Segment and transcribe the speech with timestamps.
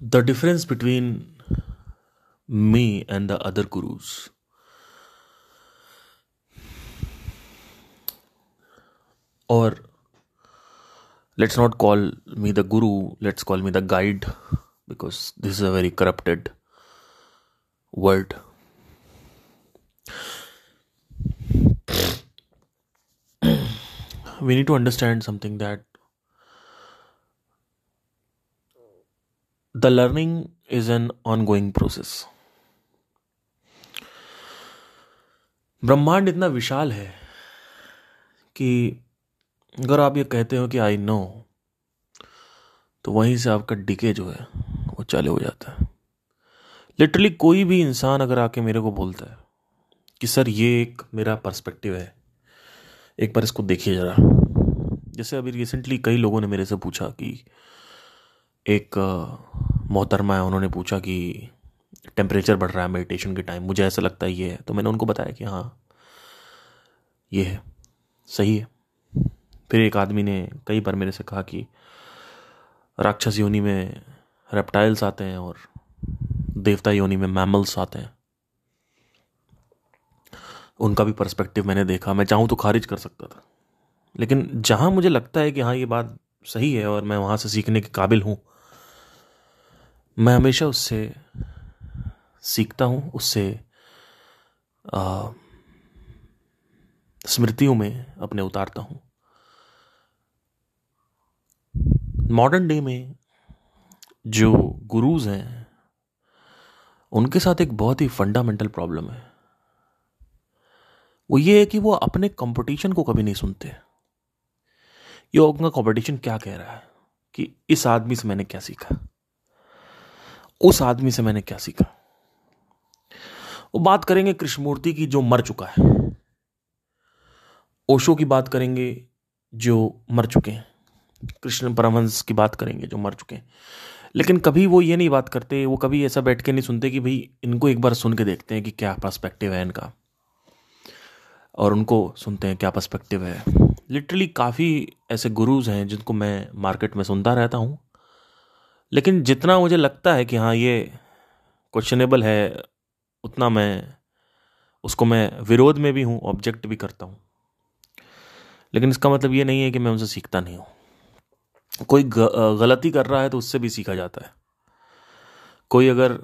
[0.00, 1.34] the difference between
[2.48, 4.30] me and the other gurus.
[9.48, 9.76] Or
[11.38, 12.10] let's not call
[12.44, 14.26] me the guru let's call me the guide
[14.88, 16.50] because this is a very corrupted
[17.92, 18.34] word
[24.42, 25.84] we need to understand something that
[29.84, 30.30] the learning
[30.72, 32.24] is an ongoing process.
[35.84, 37.14] ब्रह्मांड इतना विशाल है
[38.56, 39.00] कि
[39.80, 41.44] अगर आप ये कहते हो कि आई नो
[43.04, 45.88] तो वहीं से आपका डिके जो है, वो चालू हो जाता है।
[47.00, 49.38] लिटरली कोई भी इंसान अगर आके मेरे को बोलता है
[50.20, 52.14] कि, सर, ये एक मेरा पर्सपेक्टिव है,
[53.18, 54.14] एक बार इसको देखिए ज़रा।
[55.08, 57.44] जैसे अभी रिसेंटली कई लोगों ने मेरे से पूछा कि
[58.66, 58.90] एक
[59.88, 61.48] मोहतरमा है उन्होंने पूछा कि
[62.16, 64.88] टेम्परेचर बढ़ रहा है मेडिटेशन के टाइम मुझे ऐसा लगता है ये है। तो मैंने
[64.88, 65.80] उनको बताया कि हाँ
[67.32, 67.60] ये है,
[68.28, 68.66] सही है।
[69.70, 71.66] फिर एक आदमी ने कई बार मेरे से कहा कि
[72.98, 74.00] राक्षस योनि में
[74.50, 75.56] रेप्टाइल्स आते हैं और
[76.58, 78.10] देवता योनि में मैमल्स आते हैं।
[80.80, 83.42] उनका भी पर्सपेक्टिव मैंने देखा, मैं चाहूँ तो खारिज कर सकता था।
[84.20, 87.48] लेकिन जहाँ मुझे लगता है कि हाँ ये बात सही है और मैं वहाँ से
[87.48, 88.36] सीखने के काबिल हूँ
[90.18, 91.14] मैं हमेशा उससे
[92.42, 93.60] सीखता हूँ, उससे
[97.26, 99.00] स्मृतियों में अपने उतारता हूँ।
[102.30, 103.14] मॉडर्न डे में
[104.26, 104.52] जो
[104.84, 105.66] गुरुज हैं,
[107.12, 109.32] उनके साथ एक बहुत ही फंडामेंटल प्रॉब्लम है।
[111.30, 113.68] वो ये है कि वो अपने कंपटीशन को कभी नहीं सुनते।
[115.34, 116.82] ये उनका कंपटीशन क्या कह रहा है?
[117.34, 119.08] कि इस आदमी से मैंने क्या सीखा?
[120.60, 121.94] उस आदमी से मैंने क्या सीखा?
[123.74, 126.16] वो बात करेंगे कृष्णमूर्ति की जो मर चुका है।
[127.88, 129.06] ओशो की बात करेंगे
[129.54, 130.68] जो मर चुके हैं।
[131.42, 133.48] कृष्ण परमहंस की बात करेंगे जो मर चुके हैं।
[134.14, 137.00] लेकिन कभी वो ये नहीं बात करते, वो कभी ऐसा बैठ के नहीं सुनते कि
[137.00, 139.92] भाई इनको एक बार सुन के देखते हैं कि क्या पर्सपेक्टिव है इनका।
[141.58, 143.44] और उनको सुनते हैं क्या पर्सपेक्टिव है।
[143.90, 147.87] लिटरली काफ़ी ऐसे गुरुज हैं जिनको मैं मार्केट में सुनता रहता हूँ।
[148.92, 150.80] लेकिन जितना मुझे लगता है कि हाँ ये
[151.74, 152.62] क्वेश्चनेबल है,
[153.24, 153.94] उतना मैं,
[154.84, 157.16] उसको मैं विरोध में भी हूँ ऑब्जेक्ट भी करता हूँ।
[158.74, 160.66] लेकिन इसका मतलब ये नहीं है कि मैं उनसे सीखता नहीं हूँ।
[161.88, 164.32] कोई गलती कर रहा है तो उससे भी सीखा जाता है।
[165.70, 166.18] कोई अगर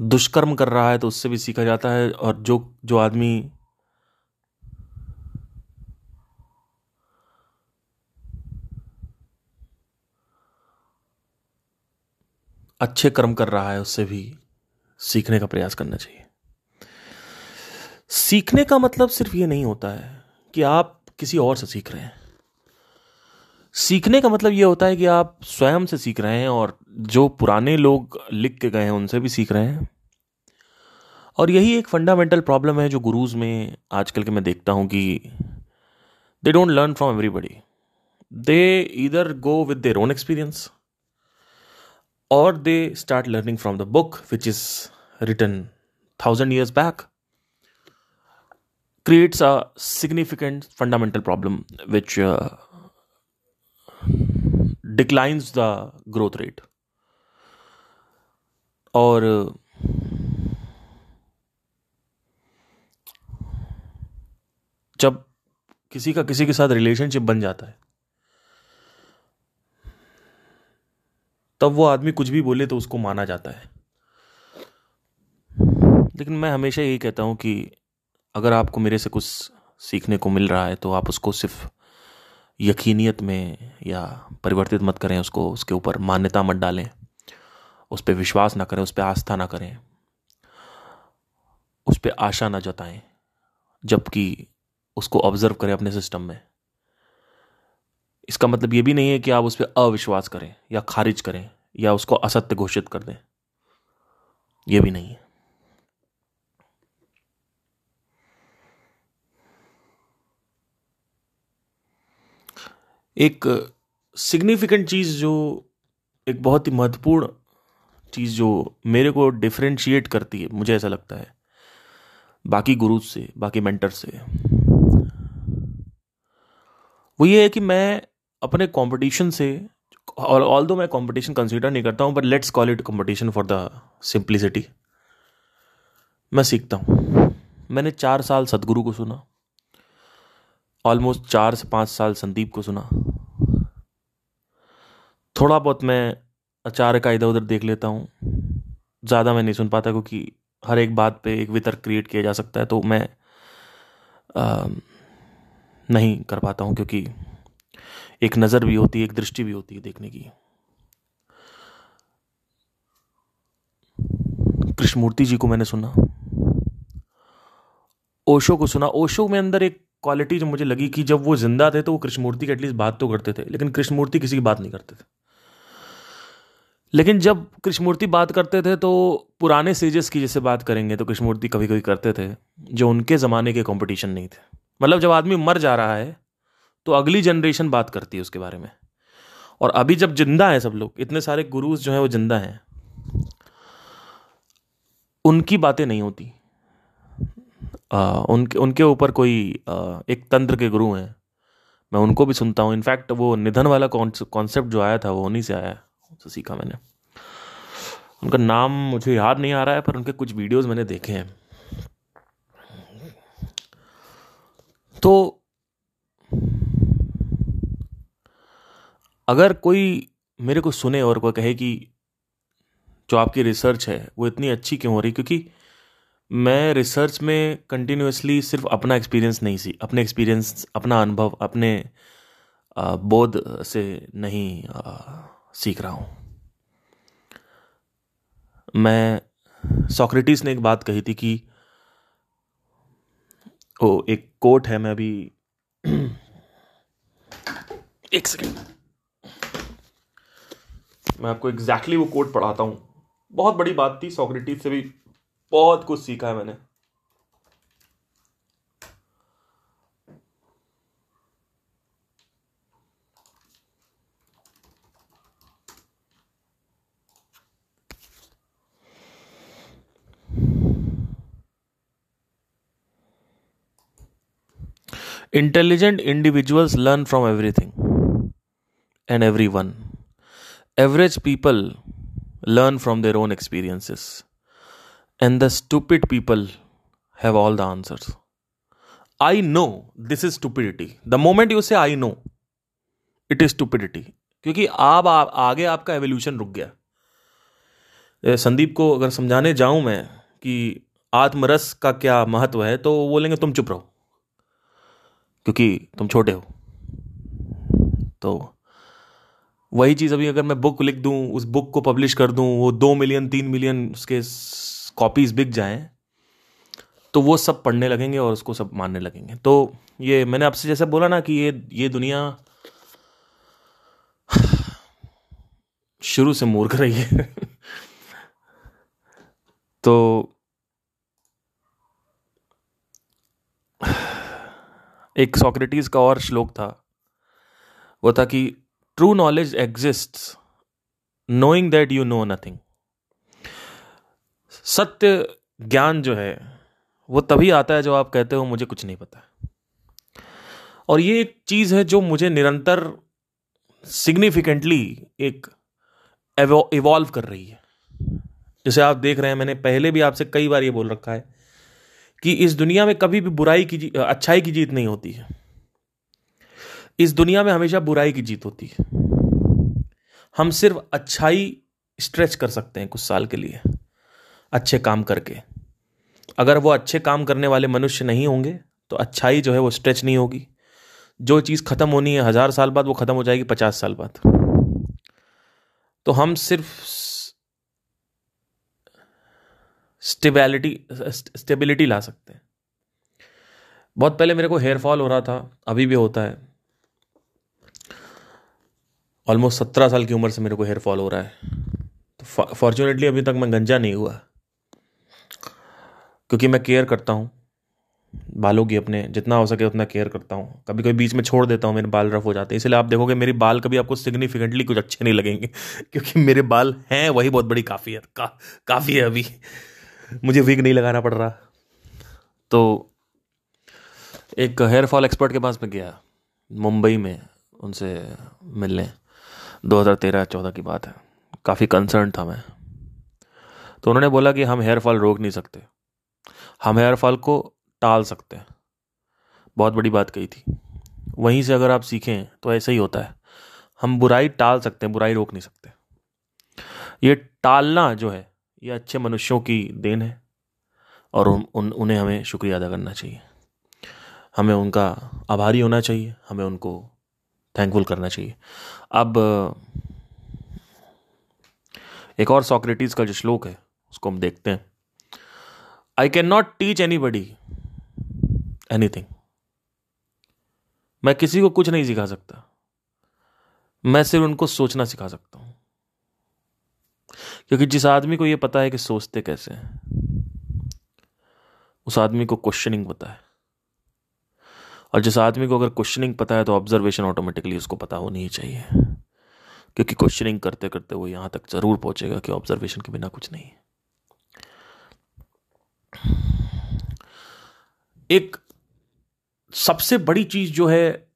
[0.00, 3.50] दुष्कर्म कर रहा है तो उससे भी सीखा जाता है और जो जो आदमी
[12.80, 14.38] अच्छे कर्म कर रहा है, उससे भी
[14.98, 16.24] सीखने का प्रयास करना चाहिए।
[18.08, 22.02] सीखने का मतलब सिर्फ़ ये नहीं होता है कि आप किसी और से सीख रहे
[22.02, 22.12] हैं।
[23.72, 27.28] सीखने का मतलब ये होता है कि आप स्वयं से सीख रहे हैं और जो
[27.28, 29.88] पुराने लोग लिख के गए हैं, उनसे भी सीख रहे हैं।
[31.38, 35.20] और यही एक फंडामेंटल प्रॉब्लम है जो गुरुज में, आजकल के मैं देखता हूँ कि
[36.44, 37.56] they don't learn from everybody
[38.32, 40.70] they either go with their own experience
[42.30, 45.70] or they start learning from the book which is written
[46.18, 47.06] thousand years back
[49.04, 52.48] creates a significant fundamental problem which uh,
[54.94, 56.60] declines the growth rate
[58.94, 59.22] और
[65.00, 65.24] जब
[65.92, 67.85] किसी का किसी के साथ relationship बन जाता है
[71.60, 73.70] तब वो आदमी कुछ भी बोले तो उसको माना जाता है।
[76.16, 77.70] लेकिन मैं हमेशा यही कहता हूँ कि
[78.34, 79.24] अगर आपको मेरे से कुछ
[79.80, 81.66] सीखने को मिल रहा है तो आप उसको सिर्फ़
[82.60, 86.88] यकीनियत में या परिवर्तित मत करें, उसको, उसके ऊपर मान्यता मत डालें,
[87.90, 89.76] उस पर विश्वास ना करें, उस पर आस्था ना करें,
[91.86, 93.02] उस पर आशा ना जताएँ,
[93.84, 94.46] जबकि
[94.96, 96.40] उसको ऑब्ज़र्व करें अपने सिस्टम में।
[98.28, 101.50] इसका मतलब ये भी नहीं है कि आप उस पर अविश्वास करें या खारिज करें
[101.80, 103.16] या उसको असत्य घोषित कर दें।
[104.68, 105.26] यह भी नहीं है।
[113.16, 113.68] एक
[114.16, 115.64] सिग्निफिकेंट चीज़ जो,
[116.28, 117.28] एक बहुत ही महत्वपूर्ण
[118.14, 121.34] चीज़ जो मेरे को डिफ्रेंशिएट करती है, मुझे ऐसा लगता है,
[122.46, 124.20] बाकी गुरु से, बाकी मेंटर से,
[127.20, 128.02] वो ये है कि मैं
[128.42, 129.48] अपने कंपटीशन से
[130.18, 133.46] और ऑल दो मैं कंपटीशन कंसिडर नहीं करता हूँ but let's call it competition for
[133.46, 133.68] the
[134.02, 134.64] simplicity
[136.32, 137.34] मैं सीखता हूँ।
[137.70, 139.22] मैंने चार साल सदगुरु को सुना।
[140.84, 142.88] ऑलमोस्ट चार से पाँच साल संदीप को सुना।
[145.36, 146.16] थोड़ा बहुत मैं
[146.64, 148.08] अचार का इधर उधर देख लेता हूँ।
[149.04, 150.20] ज़्यादा मैं नहीं सुन पाता क्योंकि
[150.62, 153.00] हर एक बात पे एक वितर्क क्रिएट किया जा सकता है तो मैं
[154.36, 154.66] आ,
[155.88, 157.06] नहीं कर पाता हूँ क्योंकि
[158.22, 160.26] एक नज़र भी होती है, एक दृष्टि भी होती है देखने की।
[164.72, 165.94] कृष्णमूर्ति जी को मैंने सुना।
[168.26, 171.70] ओशो को सुना। ओशो में अंदर एक क्वालिटी जो मुझे लगी कि जब वो ज़िंदा
[171.70, 174.60] थे तो वो कृष्णमूर्ति की एटलीस्ट बात तो करते थे, लेकिन कृष्णमूर्ति किसी की बात
[174.60, 175.04] नहीं करते थे।
[176.94, 178.90] लेकिन जब कृष्णमूर्ति बात करते थे तो
[179.40, 182.28] पुराने सीजेस की जैसे बात करेंगे तो कृष्णमूर्ति कभी कभी करते थे,
[182.60, 184.38] जो उनके ज़माने के कंपटीशन नहीं थे।
[184.80, 186.16] मतलब जब आदमी मर जा रहा है
[186.86, 188.70] तो अगली जनरेशन बात करती है उसके बारे में।
[189.60, 192.60] और अभी जब ज़िंदा है सब लोग इतने सारे गुरुज जो हैं वो ज़िंदा हैं
[195.24, 196.32] उनकी बातें नहीं होती।
[197.92, 201.14] आ, उनके उनके ऊपर कोई आ, एक तंत्र के गुरु हैं।
[201.92, 205.42] मैं उनको भी सुनता हूँ। इनफैक्ट वो निधन वाला कॉन्सेप्ट जो आया था वो उन्हीं
[205.42, 205.70] से आया
[206.10, 206.78] उनसे सीखा मैंने।
[208.22, 211.34] उनका नाम मुझे याद नहीं आ रहा है पर उनके कुछ वीडियोस मैंने देखे हैं।
[215.02, 215.42] तो
[219.28, 220.08] अगर कोई
[220.40, 221.68] मेरे को सुने और कोई कहे कि
[223.10, 225.12] जो आपकी रिसर्च है, वो इतनी अच्छी क्यों हो रही?
[225.12, 225.46] क्योंकि
[226.30, 231.90] मैं रिसर्च में कंटिन्यूसली सिर्फ़ अपना एक्सपीरियंस नहीं सी, अपने एक्सपीरियंस अपना अनुभव, अपने
[232.78, 234.64] बोध से नहीं
[235.54, 236.16] सीख रहा हूँ।
[238.76, 239.20] मैं
[239.94, 241.40] सोक्रेटिस ने एक बात कही थी कि
[243.82, 245.10] ओ, एक कोट है, मैं अभी
[248.12, 248.75] एक सेकेंड
[251.20, 252.78] मैं आपको एग्जैक्टली exactly वो कोट पढ़ाता हूँ
[253.32, 254.80] बहुत बड़ी बात थी सोक्रेटिस से भी
[255.52, 256.54] बहुत कुछ सीखा है मैंने
[275.32, 277.72] Intelligent individuals learn from everything
[279.08, 279.95] and everyone.
[280.78, 281.74] Average people
[282.48, 284.24] learn from their own experiences
[285.22, 286.48] and the stupid people
[287.22, 288.06] have all the answers
[289.20, 292.10] I know this is stupidity the moment you say I know
[293.30, 294.00] it is stupidity
[294.44, 300.04] क्योंकि आप आगे आपका evolution रुक गया। संदीप को अगर समझाने जाऊँ मैं
[300.42, 303.78] कि आत्मरस का क्या महत्व है तो बोलेंगे, तुम चुप रहो।
[305.46, 306.44] क्योंकि तुम छोटे हो।
[308.22, 308.52] तो
[309.76, 312.72] वही चीज़ अभी अगर मैं बुक लिख दूँ, उस बुक को पब्लिश कर दूँ, वो
[312.72, 314.20] दो मिलियन तीन मिलियन उसके
[314.96, 315.88] कॉपीज बिक जाएँ
[317.14, 320.84] तो वो सब पढ़ने लगेंगे और उसको सब मानने लगेंगे। तो ये मैंने आपसे जैसे
[320.86, 322.20] बोला ना कि ये ये दुनिया
[326.02, 327.34] शुरू से मूर्ख रही है।
[329.84, 329.94] तो
[335.16, 336.66] एक सॉक्रेटिस का और श्लोक था,
[338.02, 338.42] वो था कि
[338.98, 340.18] true knowledge exist
[341.28, 342.56] knowing that you know nothing
[344.64, 345.28] सत्य
[345.60, 346.58] ज्ञान जो है,
[347.10, 349.22] वो तभी आता है जो आप कहते हो, मुझे कुछ नहीं पता
[350.88, 352.90] और ये एक चीज़ है जो मुझे निरंतर
[353.86, 355.46] सिग्निफिकेंटली एक
[356.38, 357.60] इवॉल्व कर रही है।
[358.66, 361.24] जैसे आप देख रहे हैं, मैंने पहले भी आपसे कई बार ये बोल रखा है
[362.22, 365.26] कि इस दुनिया में कभी भी बुराई की अच्छाई की जीत नहीं होती है।
[366.98, 368.84] इस दुनिया में हमेशा बुराई की जीत होती है।
[370.36, 371.56] हम सिर्फ़ अच्छाई
[371.98, 373.60] स्ट्रेच कर सकते हैं कुछ साल के लिए,
[374.52, 375.36] अच्छे काम करके।
[376.38, 378.58] अगर वो अच्छे काम करने वाले मनुष्य नहीं होंगे
[378.90, 380.46] तो अच्छाई जो है वो स्ट्रेच नहीं होगी।
[381.20, 384.18] जो चीज़ ख़त्म होनी है, हज़ार साल बाद वो ख़त्म हो जाएगी, पचास साल बाद।
[386.06, 386.66] तो हम सिर्फ़
[390.02, 392.40] स्टेबिलिटी स्टेबिलिटी ला सकते हैं।
[393.96, 396.36] बहुत पहले मेरे को हेयर फॉल हो रहा था, अभी भी होता है।
[399.28, 401.32] ऑलमोस्ट सत्रह साल की उम्र से मेरे को हेयर फॉल हो रहा है।
[402.20, 404.20] तो फॉर्चुनेटली अभी तक मैं गंजा नहीं हुआ।
[406.30, 407.30] क्योंकि मैं केयर करता हूँ।
[408.36, 411.46] बालों की अपने जितना हो सके उतना केयर करता हूँ। कभी कभी बीच में छोड़
[411.46, 413.96] देता हूँ मेरे बाल रफ हो जाते हैं। इसलिए आप देखोगे मेरे बाल कभी आपको
[413.96, 415.46] सिग्निफिकेंटली कुछ अच्छे नहीं लगेंगे।
[415.92, 419.26] क्योंकि मेरे बाल हैं वही बहुत बड़ी काफ़ी है का, काफ़ी है अभी।
[420.24, 421.28] मुझे वीक नहीं लगाना पड़ रहा।
[422.50, 422.90] तो
[424.38, 426.00] एक हेयर फॉल एक्सपर्ट के पास में गया
[426.52, 427.22] मुंबई में
[427.60, 428.08] उनसे
[428.44, 429.05] मिलने।
[429.66, 430.94] 2013-14 की बात है।
[431.44, 432.44] काफ़ी कंसर्न था मैं।
[433.82, 435.62] तो उन्होंने बोला कि हम हेयर फॉल रोक नहीं सकते।
[436.64, 438.46] हम हेयर फॉल को टाल सकते हैं।
[439.58, 440.56] बहुत बड़ी बात कही थी।
[441.18, 443.14] वहीं से अगर आप सीखें तो ऐसा ही होता है।
[443.80, 445.70] हम बुराई टाल सकते हैं बुराई रोक नहीं सकते।
[447.02, 448.32] ये टालना जो है
[448.62, 450.22] ये अच्छे मनुष्यों की देन है
[451.14, 453.20] और उन, उन उन्हें हमें शुक्रिया अदा करना चाहिए।
[454.36, 456.90] हमें उनका आभारी होना चाहिए हमें उनको
[457.58, 458.34] थैंकफुल करना चाहिए।
[458.92, 459.14] अब,
[462.18, 463.58] एक और सॉक्रेटिस का जो श्लोक है,
[463.90, 464.66] उसको हम देखते हैं।
[465.98, 467.36] I can not teach anybody
[468.72, 469.04] anything
[471.04, 472.56] मैं किसी को कुछ नहीं सिखा सकता।
[473.86, 475.54] मैं सिर्फ़ उनको सोचना सिखा सकता हूँ।
[477.48, 479.80] क्योंकि जिस आदमी को यह पता है कि सोचते कैसे हैं,
[481.86, 483.25] उस आदमी को क्वेश्चनिंग पता है।
[484.96, 488.28] और जिस आदमी को अगर क्वेश्चनिंग पता है तो ऑब्जर्वेशन ऑटोमेटिकली उसको पता होनी ही
[488.28, 488.62] चाहिए।
[489.76, 493.50] क्योंकि क्वेश्चनिंग करते करते वो यहाँ तक ज़रूर पहुंचेगा कि ऑब्जर्वेशन के बिना कुछ नहीं
[498.10, 498.36] एक
[499.52, 501.08] सबसे बड़ी चीज़ जो है,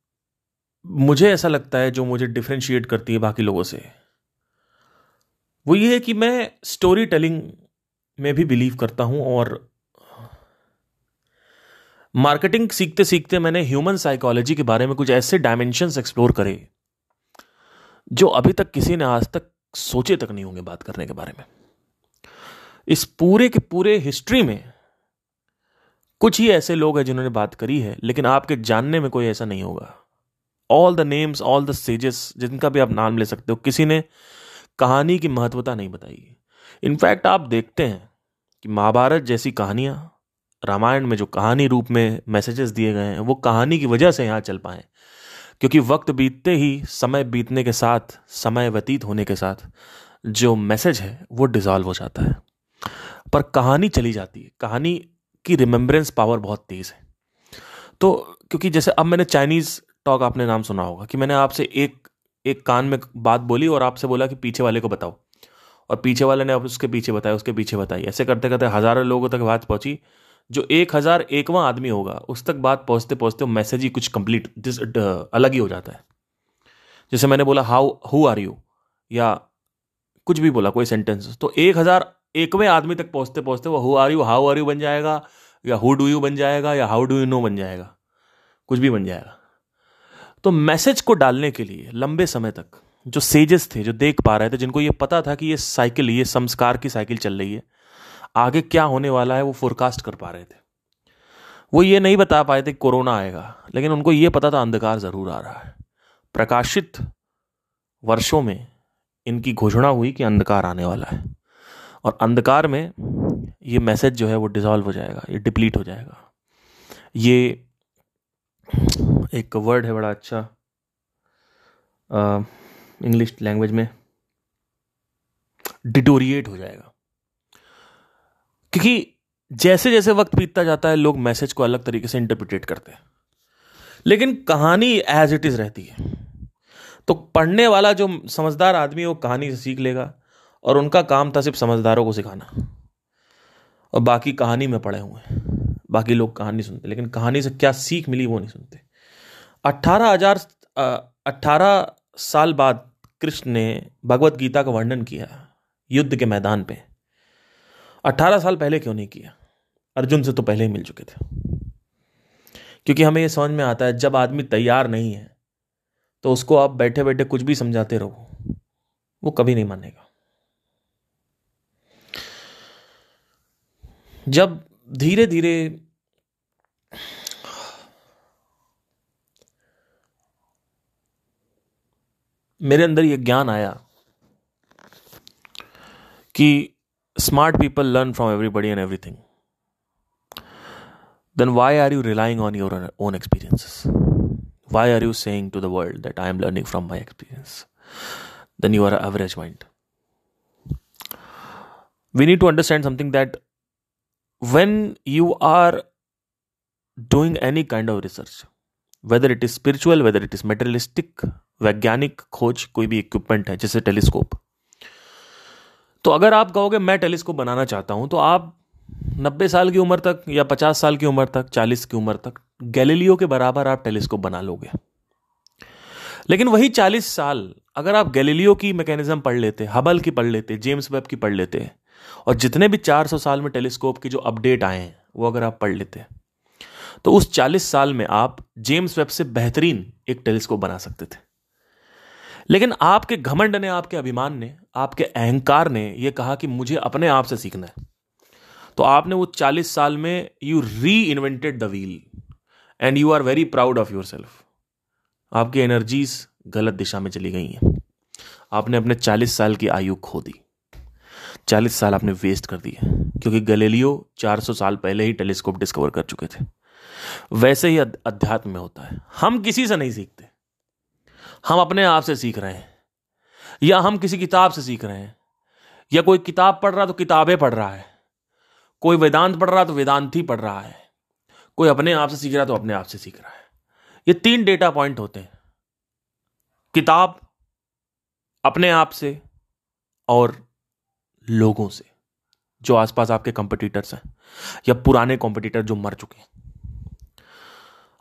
[0.85, 3.83] मुझे ऐसा लगता है जो मुझे डिफ्रेंशिएट करती है बाकी लोगों से,
[5.67, 7.43] वो ये है कि मैं स्टोरी टेलिंग
[8.19, 9.70] में भी बिलीव करता हूँ और
[12.15, 16.69] मार्केटिंग सीखते सीखते मैंने ह्यूमन साइकोलॉजी के बारे में कुछ ऐसे डायमेंशंस एक्सप्लोर करे
[18.13, 19.43] जो अभी तक किसी ने आज तक
[19.75, 21.45] सोचे तक नहीं होंगे बात करने के बारे में।
[22.89, 24.73] इस पूरे के पूरे हिस्ट्री में
[26.21, 29.45] कुछ ही ऐसे लोग हैं जिन्होंने बात करी है, लेकिन आपके जानने में कोई ऐसा
[29.45, 29.95] नहीं होगा।
[30.71, 34.05] All the names all the sages जिनका भी आप नाम ले सकते हो, किसी ने
[34.79, 36.37] कहानी की महत्वता नहीं बताई।
[36.83, 38.11] इनफैक्ट आप देखते हैं
[38.63, 40.20] कि महाभारत जैसी कहानियाँ
[40.65, 44.25] रामायण में जो कहानी रूप में मैसेजेस दिए गए हैं, वो कहानी की वजह से
[44.25, 44.85] यहाँ चल पाए।
[45.61, 49.55] क्योंकि वक्त बीतते ही, समय बीतने के साथ, समय व्यतीत होने के साथ,
[50.27, 52.37] जो मैसेज है, वो डिजॉल्व हो जाता है।
[53.33, 55.09] पर कहानी चली जाती है। कहानी
[55.45, 57.07] की रिमेम्बरेंस पावर बहुत तेज है।
[58.01, 62.09] तो क्योंकि जैसे अब मैंने चाइनीज़ टॉक आपने नाम सुना होगा कि मैंने आपसे एक
[62.47, 65.21] एक कान में बात बोली और आपसे बोला कि पीछे वाले को बताओ।
[65.91, 69.29] और पीछे वाले ने उसके पीछे बताया, उसके पीछे बताई। ऐसे करते करते हज़ारों लोगों
[69.29, 69.99] तक बात पहुँची।
[70.51, 74.49] जो एक हज़ार एकवा आदमी होगा, उस तक बात पहुँचते पहुँचते मैसेज ही कुछ कंप्लीट
[75.33, 76.01] अलग ही हो जाता है।
[77.13, 78.57] जैसे मैंने बोला हाउ हु आर यू
[79.11, 79.35] या
[80.27, 83.95] कुछ भी बोला, कोई सेंटेंस तो एक हज़ार एकवें आदमी तक पहुँचते पहुँचते वो who
[83.97, 85.23] are you how are you बन जाएगा,
[85.65, 87.95] या हु डू यू बन जाएगा, या हाउ डू यू नो बन जाएगा।
[88.69, 89.37] कुछ भी बन जाएगा।
[90.45, 94.37] तो मैसेज को डालने के लिए लंबे समय तक जो सेजेस थे, जो देख पा
[94.37, 97.55] रहे थे, जिनको ये पता था कि ये साइकिल ये संस्कार की साइकिल चल रही
[97.55, 97.63] है
[98.35, 100.59] आगे क्या होने वाला है वो फोरकास्ट कर पा रहे थे।
[101.73, 103.43] वो ये नहीं बता पाए थे कोरोना आएगा,
[103.75, 105.75] लेकिन उनको ये पता था अंधकार ज़रूर आ रहा है।
[106.35, 106.99] प्रकाशित
[108.05, 108.67] वर्षों में
[109.27, 111.23] इनकी घोषणा हुई कि अंधकार आने वाला है।
[112.05, 112.93] और अंधकार में
[113.63, 116.33] ये मैसेज जो है वो डिजॉल्व हो जाएगा, ये डिप्लीट हो जाएगा।
[117.17, 117.67] ये
[119.35, 120.49] एक वर्ड है बड़ा अच्छा
[123.01, 123.89] इंग्लिश लैंग्वेज में
[125.89, 126.90] डिटोरिएट हो जाएगा।
[128.73, 129.17] क्योंकि
[129.53, 132.99] जैसे जैसे वक्त बीतता जाता है, लोग मैसेज को अलग तरीके से इंटरप्रिटेट करते हैं।
[134.07, 135.97] लेकिन कहानी एज इट इज़ रहती है।
[137.09, 140.13] तो पढ़ने वाला जो समझदार आदमी है, वो कहानी से सीख लेगा
[140.65, 142.51] और उनका काम था सिर्फ़ समझदारों को सिखाना।
[143.93, 147.73] और बाकी कहानी में पढ़े हुए हैं। बाकी लोग कहानी सुनते लेकिन कहानी से क्या
[147.73, 148.81] सीख मिली वो नहीं सुनते।
[149.65, 150.41] अट्ठारह हज़ार
[151.27, 155.29] अट्ठारह साल बाद कृष्ण ने भगवत गीता का वर्णन किया
[155.91, 156.90] युद्ध के मैदान पे।
[158.05, 159.37] अट्ठारह साल पहले क्यों नहीं किया?
[159.97, 161.25] अर्जुन से तो पहले ही मिल चुके थे।
[162.87, 165.37] क्योंकि हमें यह समझ में आता है, जब आदमी तैयार नहीं है
[166.25, 168.31] तो उसको आप बैठे बैठे कुछ भी समझाते रहो,
[169.23, 170.07] वो कभी नहीं मानेगा।
[174.29, 175.81] जब धीरे धीरे
[182.61, 183.71] मेरे अंदर यह ज्ञान आया
[186.35, 186.75] कि
[187.20, 189.18] smart people learn from everybody and everything.
[191.36, 193.88] Then why are you relying on your own experiences?
[194.70, 197.66] Why are you saying to the world that I am learning from my experience?
[198.60, 199.66] Then you are an average mind.
[202.14, 203.38] We need to understand something that
[204.40, 205.84] when you are
[207.10, 208.46] doing any kind of research,
[209.02, 211.26] whether it is spiritual, whether it is materialistic,
[211.62, 214.36] वैज्ञानिक खोज कोई भी equipment है जैसे telescope
[216.05, 218.57] तो अगर आप कहोगे मैं टेलीस्कोप बनाना चाहता हूँ तो आप
[219.19, 222.35] नब्बे साल की उम्र तक या पचास साल की उम्र तक, चालीस की उम्र तक,
[222.63, 224.71] गैलीलियो के बराबर आप टेलीस्कोप बना लोगे।
[226.31, 230.57] लेकिन वही चालीस साल, अगर आप गैलीलियो की मैकेनिज्म पढ़ लेते, हबल की पढ़ लेते,
[230.57, 231.71] जेम्स वेब की पढ़ लेते,
[232.27, 235.59] और जितने भी 400 साल में टेलीस्कोप की जो अपडेट आए हैं, वो अगर आप
[235.61, 236.05] पढ़ लेते
[237.05, 241.30] तो उस 40 साल में आप जेम्स वेब से बेहतरीन एक टेलीस्कोप बना सकते थे।
[242.51, 247.09] लेकिन आपके घमंड ने, आपके अभिमान ने, आपके अहंकार ने यह कहा कि मुझे अपने
[247.09, 247.87] आप से सीखना है।
[248.77, 250.61] तो आपने वो 40 साल में you
[251.03, 252.21] reinvented the wheel
[252.81, 254.45] and you are very proud of yourself
[255.33, 257.83] आपकी एनर्जीज गलत दिशा में चली गई हैं।
[258.53, 260.35] आपने अपने 40 साल की आयु खो दी।
[261.49, 262.79] 40 साल आपने वेस्ट कर दिए।
[263.21, 266.45] क्योंकि गलेलियो 400 साल पहले ही टेलीस्कोप डिस्कवर कर चुके थे।
[267.33, 270.30] वैसे ही अध्यात्म में होता है। हम किसी से नहीं सीखते।
[271.45, 272.69] हम अपने आप से सीख रहे हैं,
[273.63, 275.17] या हम किसी किताब से सीख रहे हैं,
[275.93, 277.85] या कोई किताब पढ़ रहा तो किताबें पढ़ रहा है,
[278.83, 280.77] कोई वेदांत पढ़ रहा तो वेदांत ही पढ़ रहा है,
[281.59, 283.49] कोई अपने आप से सीख रहा तो अपने आप से सीख रहा है।
[284.07, 285.39] ये तीन डेटा पॉइंट होते हैं,
[286.75, 287.19] किताब
[288.45, 289.21] अपने आप से
[290.09, 290.37] और
[291.29, 291.85] लोगों से,
[292.63, 294.03] जो आसपास आपके कंपटीटर्स हैं,
[294.69, 296.29] या पुराने कॉम्पिटिटर जो मर चुके हैं।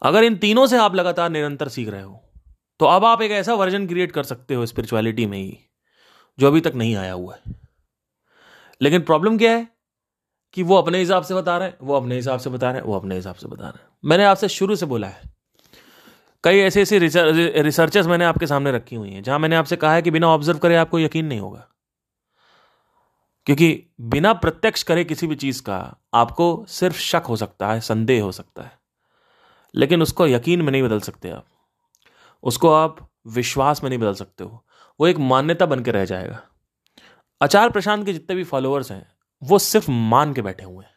[0.02, 2.22] अगर इन तीनों से आप लगातार निरंतर सीख रहे हो
[2.80, 5.60] तो अब आप एक ऐसा वर्जन क्रिएट कर सकते हो स्पिरिचुअलिटी में ही,
[6.40, 7.56] जो अभी तक नहीं आया हुआ है।
[8.82, 9.68] लेकिन प्रॉब्लम क्या है?
[10.54, 12.88] कि वो अपने हिसाब से बता रहे हैं, वो अपने हिसाब से बता रहे हैं,
[12.88, 15.22] वो अपने हिसाब से बता रहे हैं। मैंने आपसे शुरू से बोला है।
[16.44, 17.00] कई ऐसे ऐसे
[17.62, 20.58] रिसर्चर्स मैंने आपके सामने रखी हुई हैं, जहाँ मैंने आपसे कहा है कि बिना ऑब्ज़र्व
[20.58, 21.68] करे आपको यकीन नहीं होगा।
[23.46, 28.24] क्योंकि बिना प्रत्यक्ष करे किसी भी चीज़ का आपको सिर्फ़ शक हो सकता है, संदेह
[28.24, 28.80] हो सकता है।
[29.76, 31.46] लेकिन उसको यकीन में नहीं बदल सकते आप।
[32.44, 34.66] उसको आप विश्वास में नहीं बदल सकते हो।
[35.00, 36.42] वो एक मान्यता बन के रह जाएगा।
[37.42, 39.12] आचार प्रशांत के जितने भी फॉलोअर्स हैं,
[39.44, 40.94] वो सिर्फ़ मान के बैठे हुए हैं।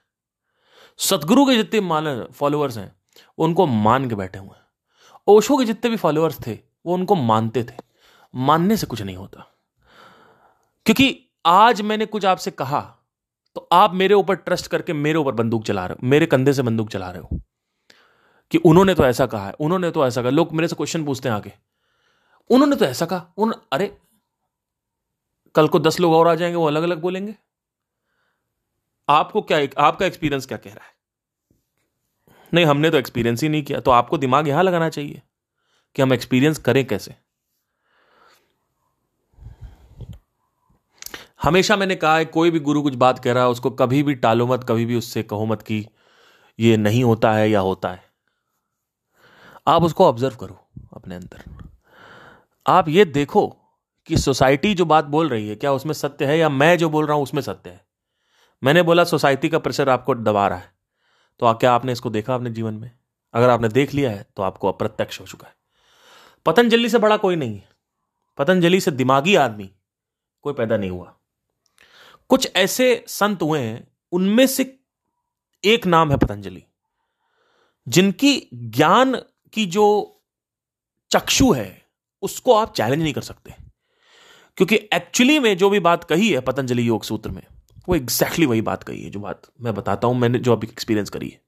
[0.98, 2.96] सदगुरु के जितने मान फॉलोअर्स हैं
[3.38, 4.66] वो उनको मान के बैठे हुए हैं।
[5.26, 7.76] ओशो के जितने भी फॉलोअर्स थे, वो उनको मानते थे।
[8.34, 9.48] मानने से कुछ नहीं होता।
[10.86, 12.80] क्योंकि आज मैंने कुछ आपसे कहा
[13.54, 16.62] तो आप मेरे ऊपर ट्रस्ट करके मेरे ऊपर बंदूक चला रहे हो, मेरे कंधे से
[16.62, 17.28] बंदूक चला रहे हो।
[18.52, 21.28] कि उन्होंने तो ऐसा कहा है, उन्होंने तो ऐसा कहा। लोग मेरे से क्वेश्चन पूछते
[21.28, 21.52] हैं आगे।
[22.50, 23.96] उन्होंने तो ऐसा कहा उन अरे,
[25.54, 27.34] कल को दस लोग और आ जाएँगे, वो अलग अलग बोलेंगे।
[29.08, 30.90] आपको क्या आपका एक्सपीरियंस क्या कह रहा है?
[32.54, 35.22] नहीं, हमने तो एक्सपीरियंस ही नहीं किया तो आपको दिमाग यहाँ लगाना चाहिए
[35.96, 37.14] कि हम एक्सपीरियंस करें कैसे।
[41.42, 44.14] हमेशा मैंने कहा है, कोई भी गुरु कुछ बात कह रहा है, उसको कभी भी
[44.14, 45.86] टालो मत, कभी भी उससे कहो मत कि
[46.60, 48.11] ये नहीं होता है या होता है।
[49.66, 51.44] आप उसको ऑब्ज़र्व करो अपने अंदर।
[52.66, 53.46] आप ये देखो
[54.08, 57.06] कि सोसाइटी जो बात बोल रही है, क्या उसमें सत्य है या मैं जो बोल
[57.06, 57.84] रहा हूँ उसमें सत्य है?
[58.62, 60.72] मैंने बोला सोसाइटी का प्रेशर आपको दबा रहा है।
[61.40, 62.90] तो क्या आपने इसको देखा अपने जीवन में?
[63.34, 65.54] अगर आपने देख लिया है तो आपको अप्रत्यक्ष हो चुका है।
[66.46, 67.68] पतंजलि से बड़ा कोई नहीं है।
[68.38, 69.70] पतंजलि से दिमागी आदमी
[70.44, 71.14] कोई पैदा नहीं हुआ।
[72.30, 74.78] कुछ ऐसे संत हुए हैं, उनमें से
[75.64, 76.62] एक नाम है पतंजलि,
[77.86, 79.16] जिनकी ज्ञान
[79.52, 79.86] की जो
[81.10, 81.86] चक्षु है,
[82.22, 83.54] उसको आप चैलेंज नहीं कर सकते।
[84.56, 87.42] क्योंकि एक्चुअली में जो भी बात कही है पतंजलि योग सूत्र में,
[87.88, 90.66] वो एग्जैक्टली exactly वही बात कही है जो बात मैं बताता हूँ, मैंने जो अभी
[90.66, 91.40] एक्सपीरियंस करी है।